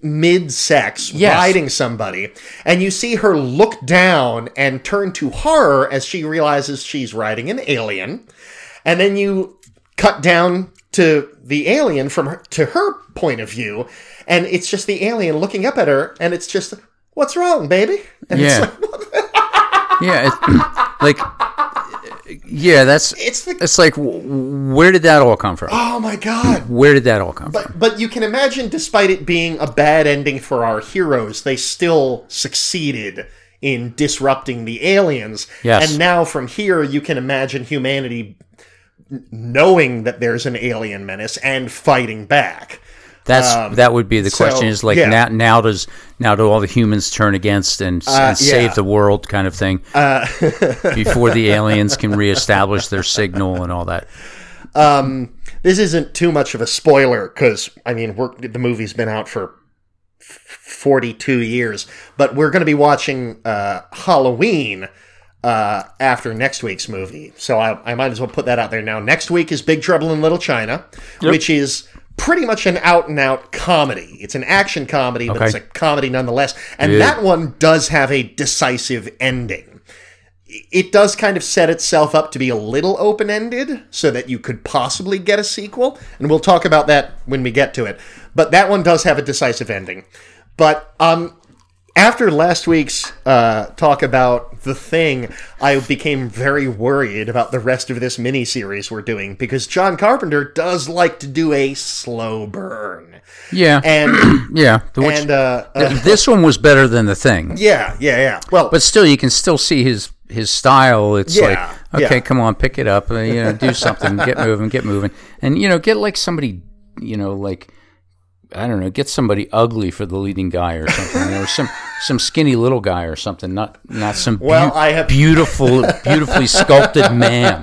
mid 0.03 0.53
sex 0.53 1.13
Yes. 1.13 1.37
riding 1.37 1.69
somebody, 1.69 2.33
and 2.65 2.83
you 2.83 2.91
see 2.91 3.17
her 3.17 3.37
look 3.37 3.85
down 3.85 4.49
and 4.57 4.85
turn 4.85 5.13
to 5.15 5.31
horror 5.31 5.91
as 5.91 6.05
she 6.05 6.25
realizes 6.25 6.83
she's 6.83 7.15
riding 7.15 7.51
an 7.51 7.61
alien, 7.67 8.27
and 8.85 9.01
then 9.01 9.17
you 9.17 9.59
cut 9.97 10.23
down 10.23 10.73
to 10.93 11.37
the 11.43 11.69
alien 11.69 12.09
from 12.09 12.27
her, 12.27 12.43
to 12.51 12.67
her 12.67 12.95
point 13.15 13.41
of 13.41 13.51
view, 13.51 13.87
and 14.27 14.45
it's 14.47 14.69
just 14.69 14.87
the 14.87 15.05
alien 15.05 15.37
looking 15.37 15.65
up 15.65 15.79
at 15.79 15.89
her, 15.89 16.17
and 16.21 16.35
it's 16.35 16.47
just, 16.47 16.75
"What's 17.21 17.37
wrong, 17.37 17.69
baby?" 17.69 18.01
And 18.31 18.41
Yeah. 18.41 18.71
it's 18.81 18.81
like, 18.81 19.25
Yeah. 20.01 20.29
It, 20.29 21.03
like. 21.03 21.19
Uh, 21.21 22.37
yeah, 22.47 22.85
that's 22.85 23.13
it's 23.19 23.45
the 23.45 23.57
it's 23.61 23.77
like 23.77 23.95
where 23.97 24.93
did 24.93 25.03
that 25.03 25.21
all 25.21 25.37
come 25.37 25.57
from? 25.57 25.69
oh 25.73 25.99
my 26.01 26.17
god. 26.17 26.69
Where 26.81 26.95
did 26.95 27.05
that 27.05 27.21
all 27.21 27.33
come 27.33 27.51
from? 27.51 27.63
But 27.63 27.79
but 27.79 28.01
you 28.01 28.09
can 28.09 28.23
imagine, 28.23 28.69
despite 28.69 29.11
it 29.11 29.27
being 29.27 29.59
a 29.59 29.67
bad 29.71 30.07
ending 30.07 30.39
for 30.39 30.65
our 30.65 30.81
heroes, 30.81 31.43
they 31.43 31.57
still 31.57 32.25
succeeded 32.29 33.27
in 33.61 33.95
disrupting 33.97 34.65
the 34.65 34.85
aliens. 34.87 35.49
Yes. 35.65 35.91
And 35.91 35.99
now 35.99 36.25
from 36.25 36.47
here, 36.47 36.83
you 36.85 37.01
can 37.01 37.19
imagine 37.19 37.65
humanity 37.65 38.37
knowing 39.33 40.05
that 40.05 40.21
there's 40.21 40.47
an 40.47 40.57
alien 40.57 41.05
menace 41.05 41.37
and 41.39 41.71
fighting 41.71 42.27
back. 42.27 42.81
That's 43.25 43.77
that 43.77 43.93
would 43.93 44.09
be 44.09 44.21
the 44.21 44.27
um, 44.27 44.31
so, 44.31 44.45
question. 44.45 44.69
Is 44.69 44.83
like 44.83 44.97
yeah. 44.97 45.09
now 45.09 45.29
now 45.29 45.61
does 45.61 45.87
now 46.19 46.35
do 46.35 46.49
all 46.49 46.61
the 46.61 46.67
humans 46.67 47.11
turn 47.11 47.35
against 47.35 47.81
and, 47.81 48.03
and 48.09 48.09
yeah. 48.09 48.35
save 48.35 48.75
the 48.75 48.85
world 48.85 49.29
kind 49.29 49.47
of 49.47 49.55
thing 49.55 49.83
Uh, 49.95 50.27
before 50.95 51.31
the 51.31 51.51
aliens 51.51 51.97
can 51.97 52.13
reestablish 52.17 52.89
their 52.89 53.03
signal 53.03 53.63
and 53.63 53.71
all 53.71 53.85
that. 53.85 54.09
Um, 54.75 55.35
this 55.63 55.79
isn't 55.79 56.15
too 56.15 56.33
much 56.33 56.55
of 56.55 56.61
a 56.61 56.67
spoiler 56.67 57.29
because 57.29 57.71
I 57.85 57.95
mean 57.95 58.17
we're, 58.17 58.35
the 58.37 58.59
movie's 58.59 58.93
been 58.93 59.09
out 59.09 59.29
for 59.29 59.55
42 60.19 61.41
years, 61.41 61.87
but 62.17 62.35
we're 62.35 62.51
going 62.51 62.61
to 62.61 62.67
be 62.67 62.75
watching 62.75 63.41
uh, 63.45 63.83
Halloween 63.93 64.89
uh, 65.43 65.85
after 65.99 66.35
next 66.35 66.63
week's 66.63 66.89
movie. 66.89 67.33
So 67.37 67.59
I, 67.59 67.81
I 67.91 67.95
might 67.95 68.13
as 68.13 68.21
well 68.21 68.29
put 68.29 68.47
that 68.47 68.59
out 68.59 68.71
there 68.71 68.83
now. 68.83 69.01
Next 69.01 69.31
week 69.31 69.51
is 69.51 69.63
Big 69.63 69.83
Trouble 69.83 70.13
in 70.13 70.21
Little 70.21 70.39
China, 70.39 70.85
which 71.23 71.49
is 71.49 71.89
pretty 72.21 72.45
much 72.45 72.67
an 72.67 72.77
out 72.79 73.09
and 73.09 73.19
out 73.19 73.51
comedy. 73.51 74.19
It's 74.21 74.35
an 74.35 74.45
action 74.45 74.87
comedy, 74.87 75.29
but 75.29 75.37
Okay. 75.39 75.47
it's 75.47 75.55
a 75.55 75.61
comedy 75.61 76.11
nonetheless. 76.11 76.55
And 76.79 76.93
Good. 76.93 77.01
that 77.01 77.23
one 77.23 77.55
does 77.59 77.89
have 77.89 78.13
a 78.13 78.23
decisive 78.23 79.09
ending 79.21 79.71
it 80.71 80.91
does 80.93 81.15
kind 81.15 81.37
of 81.37 81.45
set 81.45 81.71
itself 81.71 82.15
up 82.15 82.33
to 82.33 82.39
be 82.39 82.49
a 82.49 82.57
little 82.57 82.97
open 82.99 83.31
ended 83.31 83.83
so 83.91 84.11
that 84.11 84.29
you 84.29 84.39
could 84.39 84.65
possibly 84.65 85.19
get 85.19 85.39
a 85.39 85.45
sequel. 85.45 85.99
And 86.19 86.29
we'll 86.29 86.41
talk 86.41 86.65
about 86.65 86.87
that 86.89 87.13
when 87.27 87.43
we 87.43 87.51
get 87.51 87.73
to 87.75 87.85
it. 87.85 88.01
But 88.35 88.51
that 88.51 88.69
one 88.69 88.83
does 88.83 89.05
have 89.05 89.19
a 89.19 89.23
decisive 89.23 89.71
ending. 89.71 90.05
But 90.57 90.93
um, 90.99 91.37
after 91.97 92.31
last 92.31 92.67
week's 92.67 93.13
uh, 93.27 93.67
talk 93.77 94.03
about 94.03 94.63
The 94.63 94.75
Thing, 94.75 95.33
I 95.61 95.81
became 95.81 96.29
very 96.29 96.69
worried 96.69 97.29
about 97.29 97.53
the 97.53 97.61
rest 97.61 97.91
of 97.91 98.01
this 98.01 98.17
miniseries 98.17 98.91
we're 98.91 99.03
doing 99.03 99.35
because 99.35 99.67
John 99.67 99.97
Carpenter 99.97 100.45
does 100.45 100.89
like 100.89 101.19
to 101.21 101.27
do 101.27 101.53
a 101.53 101.75
slow 101.75 102.47
burn. 102.47 103.21
Yeah, 103.53 103.81
And, 103.85 104.13
yeah. 104.57 104.81
The 104.95 105.03
which, 105.03 105.19
and 105.21 105.31
uh, 105.31 105.67
uh, 105.75 106.01
this 106.05 106.27
one 106.27 106.43
was 106.43 106.59
better 106.59 106.87
than 106.89 107.07
the 107.07 107.15
thing, 107.15 107.55
yeah, 107.57 107.97
yeah, 108.01 108.17
yeah. 108.19 108.41
Well, 108.51 108.69
but 108.71 108.83
still, 108.83 109.07
you 109.07 109.17
can 109.17 109.31
still 109.31 109.59
see 109.59 109.83
his 109.85 110.11
his 110.29 110.49
style. 110.51 111.17
It's 111.17 111.37
Yeah, 111.37 111.77
like, 111.93 112.03
okay, 112.05 112.15
yeah. 112.17 112.21
come 112.21 112.39
on, 112.41 112.55
pick 112.55 112.79
it 112.79 112.87
up. 112.87 113.11
Uh, 113.11 113.19
you 113.19 113.43
know, 113.43 113.53
do 113.53 113.75
something, 113.75 114.17
get 114.17 114.39
moving, 114.39 114.69
get 114.69 114.85
moving, 114.85 115.11
and 115.43 115.61
you 115.61 115.69
know, 115.69 115.79
get 115.79 115.97
like 115.97 116.17
somebody, 116.17 116.63
you 117.01 117.17
know, 117.17 117.35
like 117.35 117.69
I 118.55 118.67
don't 118.67 118.81
know, 118.81 118.91
get 118.91 119.09
somebody 119.09 119.49
ugly 119.53 119.91
for 119.91 120.07
the 120.07 120.17
leading 120.17 120.49
guy 120.51 120.75
or 120.75 120.89
something, 120.89 121.35
or 121.35 121.47
some 121.47 121.69
some 122.03 122.19
skinny 122.19 122.57
little 122.57 122.81
guy 122.81 123.05
or 123.05 123.17
something. 123.17 123.55
Not 123.55 123.79
not 123.89 124.17
some 124.17 124.39
Well, 124.41 124.71
beau- 124.71 124.77
I 124.77 124.93
have- 124.93 125.09
beautiful, 125.09 125.83
beautifully 126.05 126.47
sculpted 126.47 127.13
man. 127.15 127.63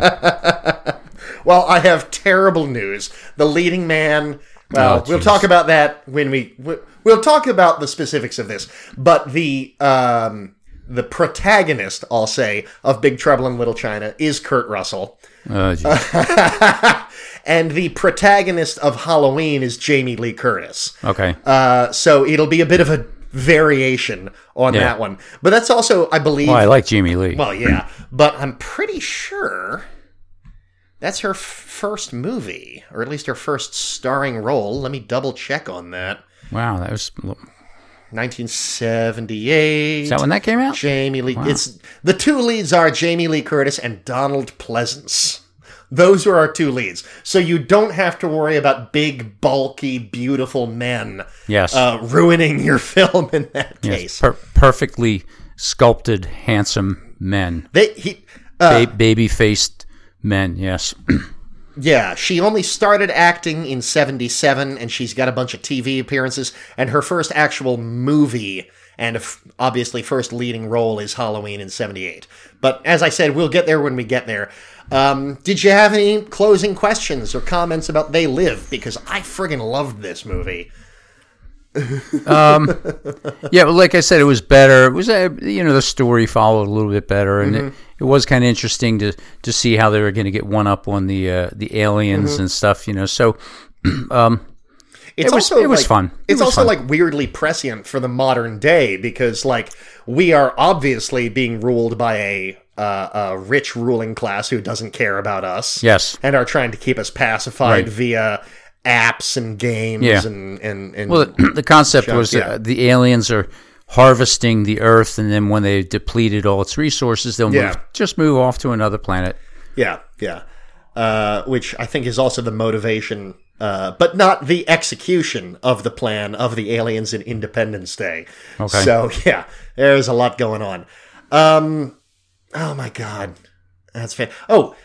Well, 1.45 1.65
I 1.67 1.79
have 1.79 2.11
terrible 2.11 2.67
news. 2.67 3.09
The 3.37 3.45
leading 3.45 3.87
man. 3.87 4.39
Well, 4.71 4.99
Oh, 4.99 5.03
we'll 5.09 5.19
talk 5.21 5.43
about 5.43 5.67
that 5.67 6.03
when 6.07 6.29
we 6.29 6.53
we- 6.61 6.75
we'll 7.05 7.21
talk 7.21 7.47
about 7.47 7.79
the 7.79 7.87
specifics 7.87 8.37
of 8.37 8.47
this. 8.49 8.67
But 8.97 9.31
the 9.31 9.73
um 9.79 10.55
the 10.89 11.03
protagonist, 11.03 12.03
I'll 12.09 12.27
say, 12.27 12.65
of 12.83 13.01
Big 13.01 13.17
Trouble 13.17 13.45
in 13.47 13.57
Little 13.57 13.73
China 13.73 14.15
is 14.17 14.39
Kurt 14.39 14.67
Russell. 14.69 15.19
Oh, 15.49 15.75
and 17.45 17.71
the 17.71 17.89
protagonist 17.89 18.77
of 18.79 19.03
Halloween 19.03 19.63
is 19.63 19.77
Jamie 19.77 20.15
Lee 20.15 20.33
Curtis. 20.33 20.95
okay. 21.03 21.35
Uh, 21.45 21.91
so 21.91 22.25
it'll 22.25 22.47
be 22.47 22.61
a 22.61 22.65
bit 22.65 22.81
of 22.81 22.89
a 22.89 23.05
variation 23.31 24.29
on 24.55 24.73
Yeah. 24.73 24.79
that 24.81 24.99
one. 24.99 25.17
But 25.41 25.49
that's 25.51 25.69
also, 25.69 26.09
I 26.11 26.19
believe, 26.19 26.47
Well, 26.47 26.57
I 26.57 26.65
like 26.65 26.85
Jamie 26.85 27.15
Lee. 27.15 27.35
well, 27.35 27.53
yeah, 27.53 27.87
but 28.11 28.35
I'm 28.35 28.57
pretty 28.57 28.99
sure 28.99 29.85
that's 30.99 31.19
her 31.19 31.31
f- 31.31 31.37
first 31.37 32.11
movie, 32.13 32.83
or 32.91 33.01
at 33.01 33.07
least 33.09 33.27
her 33.27 33.35
first 33.35 33.73
starring 33.73 34.37
role. 34.37 34.81
Let 34.81 34.91
me 34.91 34.99
double 34.99 35.33
check 35.33 35.69
on 35.69 35.91
that. 35.91 36.23
wow, 36.51 36.79
that 36.79 36.91
was. 36.91 37.11
1978. 38.11 40.03
Is 40.03 40.09
that 40.09 40.19
when 40.19 40.29
that 40.29 40.43
came 40.43 40.59
out? 40.59 40.75
Jamie 40.75 41.21
Lee. 41.21 41.35
It's 41.39 41.77
the 42.03 42.13
two 42.13 42.39
leads 42.39 42.73
are 42.73 42.89
Jamie 42.91 43.27
Lee 43.27 43.41
Curtis 43.41 43.79
and 43.79 44.03
Donald 44.05 44.57
Pleasence. 44.57 45.41
Those 45.89 46.27
are 46.27 46.35
our 46.35 46.51
two 46.51 46.69
leads. 46.71 47.03
So 47.23 47.39
you 47.39 47.57
don't 47.59 47.91
have 47.93 48.19
to 48.19 48.27
worry 48.27 48.57
about 48.57 48.91
big, 48.91 49.39
bulky, 49.39 49.97
beautiful 49.97 50.67
men 50.67 51.21
Yes. 51.47 51.73
uh, 51.73 51.99
ruining 52.03 52.59
your 52.59 52.77
film 52.93 53.29
in 53.31 53.49
that 53.53 53.77
yes. 53.81 53.95
case. 53.95 54.19
Per- 54.19 54.33
perfectly 54.53 55.23
sculpted, 55.55 56.25
handsome 56.25 57.15
men. 57.19 57.69
They 57.71 57.93
he. 57.93 58.25
Uh, 58.59 58.85
Ba- 58.85 58.91
baby 58.93 59.27
faced 59.27 59.85
men, 60.21 60.55
yes. 60.57 60.93
Yeah, 61.79 62.15
she 62.15 62.39
only 62.39 62.63
started 62.63 63.11
acting 63.11 63.65
in 63.65 63.81
77 63.81 64.77
and 64.77 64.91
she's 64.91 65.13
got 65.13 65.27
a 65.27 65.31
bunch 65.31 65.53
of 65.53 65.61
TV 65.61 65.99
appearances 65.99 66.51
and 66.75 66.89
her 66.89 67.01
first 67.01 67.31
actual 67.35 67.77
movie 67.77 68.69
and 68.97 69.17
f- 69.17 69.43
obviously 69.59 70.01
first 70.01 70.33
leading 70.33 70.67
role 70.69 70.97
is 70.97 71.13
Halloween 71.13 71.61
in 71.61 71.69
78. 71.69 72.25
But 72.61 72.81
as 72.83 73.03
I 73.03 73.09
said, 73.09 73.35
we'll 73.35 73.49
get 73.49 73.67
there 73.67 73.79
when 73.79 73.95
we 73.95 74.03
get 74.03 74.25
there. 74.25 74.49
Um, 74.91 75.35
did 75.43 75.63
you 75.63 75.69
have 75.69 75.93
any 75.93 76.21
closing 76.23 76.73
questions 76.73 77.35
or 77.35 77.41
comments 77.41 77.89
about 77.89 78.11
They 78.11 78.25
Live? 78.25 78.67
Because 78.71 78.97
I 79.07 79.19
friggin' 79.19 79.59
loved 79.59 80.01
this 80.01 80.25
movie. 80.25 80.71
yeah, 81.75 82.65
but 83.65 83.73
like 83.73 83.93
I 83.95 83.99
said, 83.99 84.19
it 84.21 84.25
was 84.25 84.41
better. 84.41 84.87
It 84.87 84.93
was, 84.93 85.09
uh, 85.09 85.29
you 85.41 85.63
know, 85.63 85.73
the 85.73 85.81
story 85.81 86.25
followed 86.25 86.67
a 86.67 86.71
little 86.71 86.91
bit 86.91 87.07
better, 87.07 87.41
and 87.41 87.55
Mm-hmm. 87.55 87.67
it, 87.67 87.73
it 87.99 88.03
was 88.03 88.25
kind 88.25 88.43
of 88.43 88.47
interesting 88.49 88.99
to 88.99 89.13
to 89.43 89.51
see 89.53 89.75
how 89.75 89.89
they 89.89 90.01
were 90.01 90.11
going 90.11 90.25
to 90.25 90.31
get 90.31 90.45
one 90.45 90.67
up 90.67 90.87
on 90.87 91.07
the 91.07 91.31
uh, 91.31 91.49
the 91.55 91.79
aliens 91.79 92.31
Mm-hmm. 92.33 92.41
and 92.41 92.51
stuff. 92.51 92.87
You 92.87 92.93
know, 92.93 93.05
so 93.05 93.37
um, 94.11 94.45
It's 95.15 95.31
It 95.31 95.35
was- 95.35 95.51
also 95.51 95.57
it 95.63 95.67
was 95.67 95.79
like- 95.81 95.87
fun. 95.87 96.05
It 96.27 96.33
It's 96.33 96.41
was 96.41 96.47
also 96.57 96.61
fun. 96.61 96.67
like 96.67 96.89
weirdly 96.89 97.27
prescient 97.27 97.87
for 97.87 97.99
the 97.99 98.07
modern 98.09 98.59
day 98.59 98.97
because 98.97 99.45
like 99.45 99.69
we 100.05 100.33
are 100.33 100.53
obviously 100.57 101.29
being 101.29 101.59
ruled 101.59 101.97
by 101.97 102.17
a 102.17 102.57
uh, 102.77 103.09
a 103.31 103.37
rich 103.39 103.75
ruling 103.75 104.13
class 104.13 104.49
who 104.49 104.61
doesn't 104.61 104.91
care 104.91 105.17
about 105.17 105.43
us. 105.43 105.81
yes, 105.81 106.15
and 106.21 106.35
are 106.35 106.45
trying 106.45 106.69
to 106.71 106.77
keep 106.77 106.99
us 106.99 107.09
pacified 107.09 107.85
Right. 107.85 107.89
via 107.89 108.45
apps 108.85 109.35
and 109.35 109.57
games 109.57 110.03
Yeah. 110.05 110.21
and 110.25 110.59
and, 110.59 110.95
and 110.95 111.09
well, 111.09 111.25
the, 111.25 111.51
the 111.55 111.63
concept 111.63 112.07
was 112.07 112.33
yeah. 112.35 112.51
uh, 112.51 112.57
the 112.59 112.87
aliens 112.89 113.31
are 113.31 113.49
harvesting 113.89 114.63
the 114.63 114.81
Earth, 114.81 115.17
and 115.17 115.31
then 115.31 115.49
when 115.49 115.63
they've 115.63 115.87
depleted 115.87 116.45
all 116.45 116.61
its 116.61 116.77
resources, 116.77 117.37
they'll 117.37 117.53
Yeah. 117.53 117.67
move, 117.67 117.77
just 117.93 118.17
move 118.17 118.37
off 118.37 118.57
to 118.59 118.71
another 118.71 118.97
planet. 118.97 119.37
yeah 119.75 119.99
yeah 120.19 120.41
uh, 120.95 121.43
which 121.43 121.75
I 121.77 121.85
think 121.85 122.07
is 122.07 122.17
also 122.17 122.41
the 122.41 122.49
motivation 122.51 123.35
uh, 123.59 123.91
but 123.91 124.15
not 124.17 124.45
the 124.47 124.67
execution 124.69 125.57
of 125.63 125.83
the 125.83 125.89
plan 125.91 126.33
of 126.35 126.55
the 126.55 126.73
aliens 126.75 127.11
in 127.13 127.21
Independence 127.23 127.95
Day. 127.95 128.25
Okay. 128.59 128.81
So 128.83 129.09
yeah, 129.25 129.45
there's 129.75 130.07
a 130.07 130.13
lot 130.13 130.37
going 130.37 130.61
on. 130.61 130.85
Um, 131.31 131.97
oh 132.55 132.73
my 132.75 132.89
god, 132.89 133.33
that's 133.93 134.13
fan. 134.13 134.29
Oh, 134.49 134.75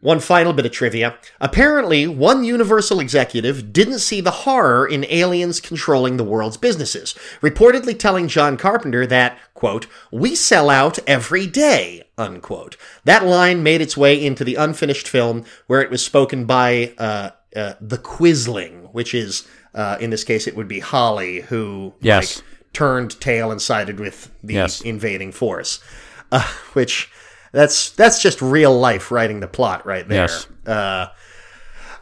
one 0.00 0.18
final 0.20 0.52
bit 0.52 0.64
of 0.66 0.72
trivia. 0.72 1.16
Apparently, 1.40 2.06
one 2.06 2.42
Universal 2.42 3.00
executive 3.00 3.72
didn't 3.72 3.98
see 3.98 4.20
the 4.20 4.30
horror 4.30 4.86
in 4.86 5.04
aliens 5.10 5.60
controlling 5.60 6.16
the 6.16 6.24
world's 6.24 6.56
businesses, 6.56 7.14
reportedly 7.42 7.98
telling 7.98 8.26
John 8.28 8.56
Carpenter 8.56 9.06
that, 9.06 9.38
quote, 9.54 9.86
we 10.10 10.34
sell 10.34 10.70
out 10.70 10.98
every 11.06 11.46
day, 11.46 12.04
unquote. 12.16 12.76
That 13.04 13.24
line 13.26 13.62
made 13.62 13.80
its 13.82 13.96
way 13.96 14.24
into 14.24 14.42
the 14.44 14.54
unfinished 14.54 15.06
film 15.06 15.44
where 15.66 15.82
it 15.82 15.90
was 15.90 16.02
spoken 16.02 16.46
by 16.46 16.94
uh, 16.96 17.30
uh, 17.54 17.74
the 17.80 17.98
Quisling, 17.98 18.92
which 18.92 19.14
is, 19.14 19.46
uh, 19.74 19.98
in 20.00 20.10
this 20.10 20.24
case, 20.24 20.46
it 20.46 20.56
would 20.56 20.68
be 20.68 20.80
Holly, 20.80 21.42
who 21.42 21.92
Yes. 22.00 22.38
like, 22.38 22.44
turned 22.72 23.20
tail 23.20 23.50
and 23.50 23.60
sided 23.60 24.00
with 24.00 24.30
the 24.42 24.54
Yes. 24.54 24.80
invading 24.80 25.32
force. 25.32 25.80
Uh, 26.32 26.46
which 26.74 27.10
that's 27.52 27.90
that's 27.90 28.20
just 28.22 28.40
real 28.42 28.78
life 28.78 29.10
writing 29.10 29.40
the 29.40 29.48
plot 29.48 29.84
right 29.86 30.06
there. 30.08 30.22
Yes. 30.28 30.46
Uh, 30.66 31.06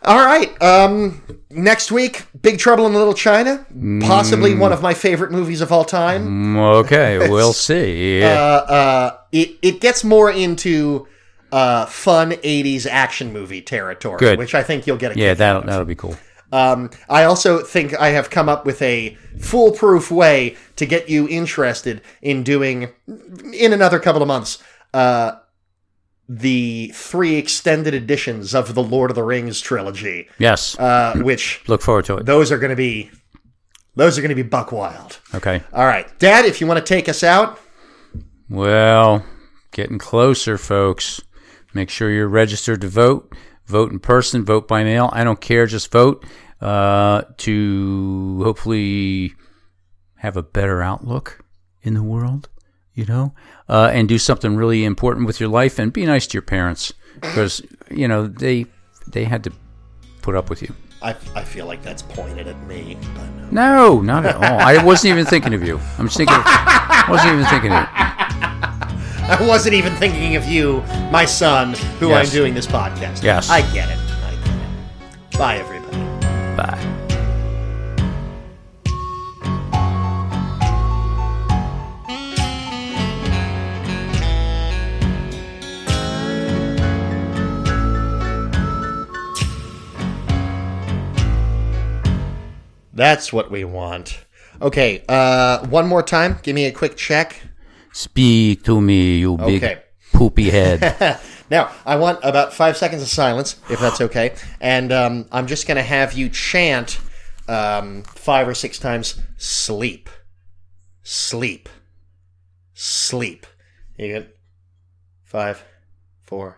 all 0.05 0.25
right. 0.25 0.51
Um, 0.63 1.23
next 1.51 1.91
week, 1.91 2.25
Big 2.41 2.59
Trouble 2.59 2.87
in 2.87 2.95
Little 2.95 3.15
China, 3.15 3.67
possibly 4.01 4.53
Mm. 4.53 4.59
one 4.61 4.73
of 4.73 4.81
my 4.81 4.95
favorite 4.95 5.33
movies 5.33 5.61
of 5.61 5.73
all 5.73 5.85
time. 5.85 6.57
Okay, 6.57 7.19
we'll 7.29 7.53
see. 7.53 8.23
Uh, 8.23 8.29
uh, 8.29 9.17
it 9.33 9.57
it 9.63 9.81
gets 9.81 10.05
more 10.05 10.31
into 10.31 11.09
uh, 11.51 11.87
fun 11.87 12.31
'80s 12.33 12.87
action 12.87 13.33
movie 13.33 13.61
territory, 13.61 14.19
Good. 14.19 14.39
which 14.39 14.55
I 14.55 14.63
think 14.63 14.87
you'll 14.87 14.99
get. 14.99 15.17
A 15.17 15.19
yeah, 15.19 15.35
that'll 15.35 15.63
that'll 15.63 15.85
be 15.85 15.97
cool. 15.97 16.17
Um, 16.51 16.89
I 17.11 17.25
also 17.25 17.59
think 17.63 17.93
I 18.01 18.09
have 18.11 18.31
come 18.31 18.49
up 18.49 18.65
with 18.65 18.81
a 18.81 19.19
foolproof 19.39 20.11
way 20.11 20.57
to 20.77 20.87
get 20.87 21.11
you 21.11 21.29
interested 21.29 22.01
in 22.23 22.43
doing, 22.43 22.89
in 23.53 23.75
another 23.75 23.99
couple 23.99 24.23
of 24.23 24.29
months, 24.29 24.63
uh, 24.95 25.33
the 26.29 26.91
three 26.95 27.37
extended 27.37 27.95
editions 27.95 28.55
of 28.55 28.75
the 28.75 28.83
Lord 28.83 29.11
of 29.11 29.15
the 29.15 29.23
Rings 29.23 29.61
trilogy, 29.61 30.29
Yes, 30.39 30.79
uh, 30.79 31.15
which 31.17 31.63
look 31.69 31.81
forward 31.83 32.05
to 32.07 32.17
it. 32.19 32.27
those 32.27 32.53
are 32.53 32.59
going 32.59 32.71
to 32.71 32.77
be, 32.77 33.11
those 33.97 34.19
are 34.19 34.23
going 34.23 34.29
to 34.31 34.35
be 34.35 34.43
buck 34.43 34.71
wild. 34.73 35.19
Okay. 35.35 35.63
All 35.73 35.87
right, 35.87 36.07
Dad, 36.19 36.45
if 36.45 36.61
you 36.61 36.67
want 36.67 36.79
to 36.79 36.85
take 36.85 37.09
us 37.09 37.23
out, 37.23 37.59
Well, 38.51 39.25
getting 39.73 39.99
closer, 39.99 40.59
folks. 40.59 41.21
Make 41.75 41.91
sure 41.91 42.11
you're 42.11 42.29
registered 42.29 42.81
to 42.81 42.89
vote. 42.89 43.35
Vote 43.67 43.93
in 43.93 43.99
person, 43.99 44.45
vote 44.45 44.67
by 44.67 44.83
mail. 44.85 45.11
I 45.13 45.23
don't 45.25 45.41
care, 45.41 45.67
just 45.67 45.93
vote 45.93 46.25
uh, 46.63 47.23
to 47.39 48.41
hopefully 48.43 49.35
have 50.17 50.37
a 50.37 50.43
better 50.43 50.83
outlook 50.83 51.45
in 51.83 51.93
the 51.95 52.03
world, 52.03 52.49
you 52.99 53.05
know, 53.05 53.33
uh, 53.69 53.91
and 53.95 54.09
do 54.09 54.19
something 54.19 54.57
really 54.57 54.85
important 54.85 55.25
with 55.25 55.39
your 55.39 55.49
life 55.49 55.79
and 55.79 55.93
be 55.93 56.05
nice 56.05 56.27
to 56.27 56.35
your 56.35 56.43
parents 56.43 56.93
because, 57.21 57.63
you 57.93 58.09
know, 58.09 58.27
they 58.27 58.67
they 59.07 59.23
had 59.23 59.45
to 59.45 59.53
put 60.21 60.35
up 60.35 60.51
with 60.51 60.63
you. 60.63 60.75
I, 61.01 61.11
I 61.37 61.45
feel 61.45 61.67
like 61.67 61.81
that's 61.81 62.03
pointed 62.03 62.49
at 62.49 62.61
me, 62.67 62.99
but 63.15 63.53
No, 63.53 64.01
not 64.01 64.27
at 64.27 64.35
all. 64.35 64.43
I 64.43 64.83
wasn't 64.83 65.13
even 65.13 65.27
thinking 65.27 65.55
of 65.55 65.63
you. 65.63 65.79
I'm 65.97 66.07
just 66.07 66.17
thinking. 66.17 66.35
Of, 66.37 66.45
wasn't 67.09 67.35
even 67.35 67.47
thinking 67.47 67.73
of 67.73 67.83
you. 67.83 67.89
I 69.31 69.39
wasn't 69.47 69.75
even 69.77 69.95
thinking 69.95 70.35
of 70.35 70.45
you, 70.47 70.83
my 71.13 71.25
son, 71.25 71.75
who 72.01 72.09
Yes. 72.09 72.27
I'm 72.27 72.33
doing 72.33 72.53
this 72.53 72.67
podcast. 72.67 73.23
Yes. 73.23 73.49
I 73.49 73.61
get 73.73 73.89
it. 73.91 73.99
I 74.25 74.35
get 74.45 74.57
it. 74.57 75.39
Bye, 75.39 75.57
everybody. 75.59 75.78
That's 92.99 93.33
what 93.33 93.49
we 93.49 93.63
want. 93.63 94.19
Okay, 94.61 95.05
uh, 95.09 95.65
one 95.69 95.87
more 95.87 96.03
time. 96.03 96.39
Give 96.43 96.55
me 96.55 96.67
a 96.67 96.73
quick 96.73 96.97
check. 96.97 97.41
Speak 97.93 98.65
to 98.65 98.81
me, 98.81 99.19
you 99.19 99.37
big 99.39 99.63
Okay. 99.63 99.79
poopy 100.13 100.51
head. 100.51 101.21
Now, 101.51 101.71
I 101.87 101.97
want 101.97 102.19
about 102.25 102.53
five 102.53 102.77
seconds 102.77 103.01
of 103.01 103.09
silence, 103.09 103.57
if 103.71 103.81
that's 103.81 104.03
okay. 104.03 104.35
And 104.61 104.93
um, 104.93 105.27
I'm 105.33 105.47
just 105.47 105.67
going 105.67 105.77
to 105.77 105.83
have 105.83 106.13
you 106.13 106.29
chant 106.29 106.99
um, 107.49 108.03
five 108.03 108.47
or 108.47 108.53
six 108.55 108.79
times 108.79 109.19
sleep, 109.39 110.11
sleep, 111.03 111.69
sleep. 112.75 113.47
You 113.97 114.09
get 114.09 114.35
Five, 115.25 115.63
four, 116.25 116.57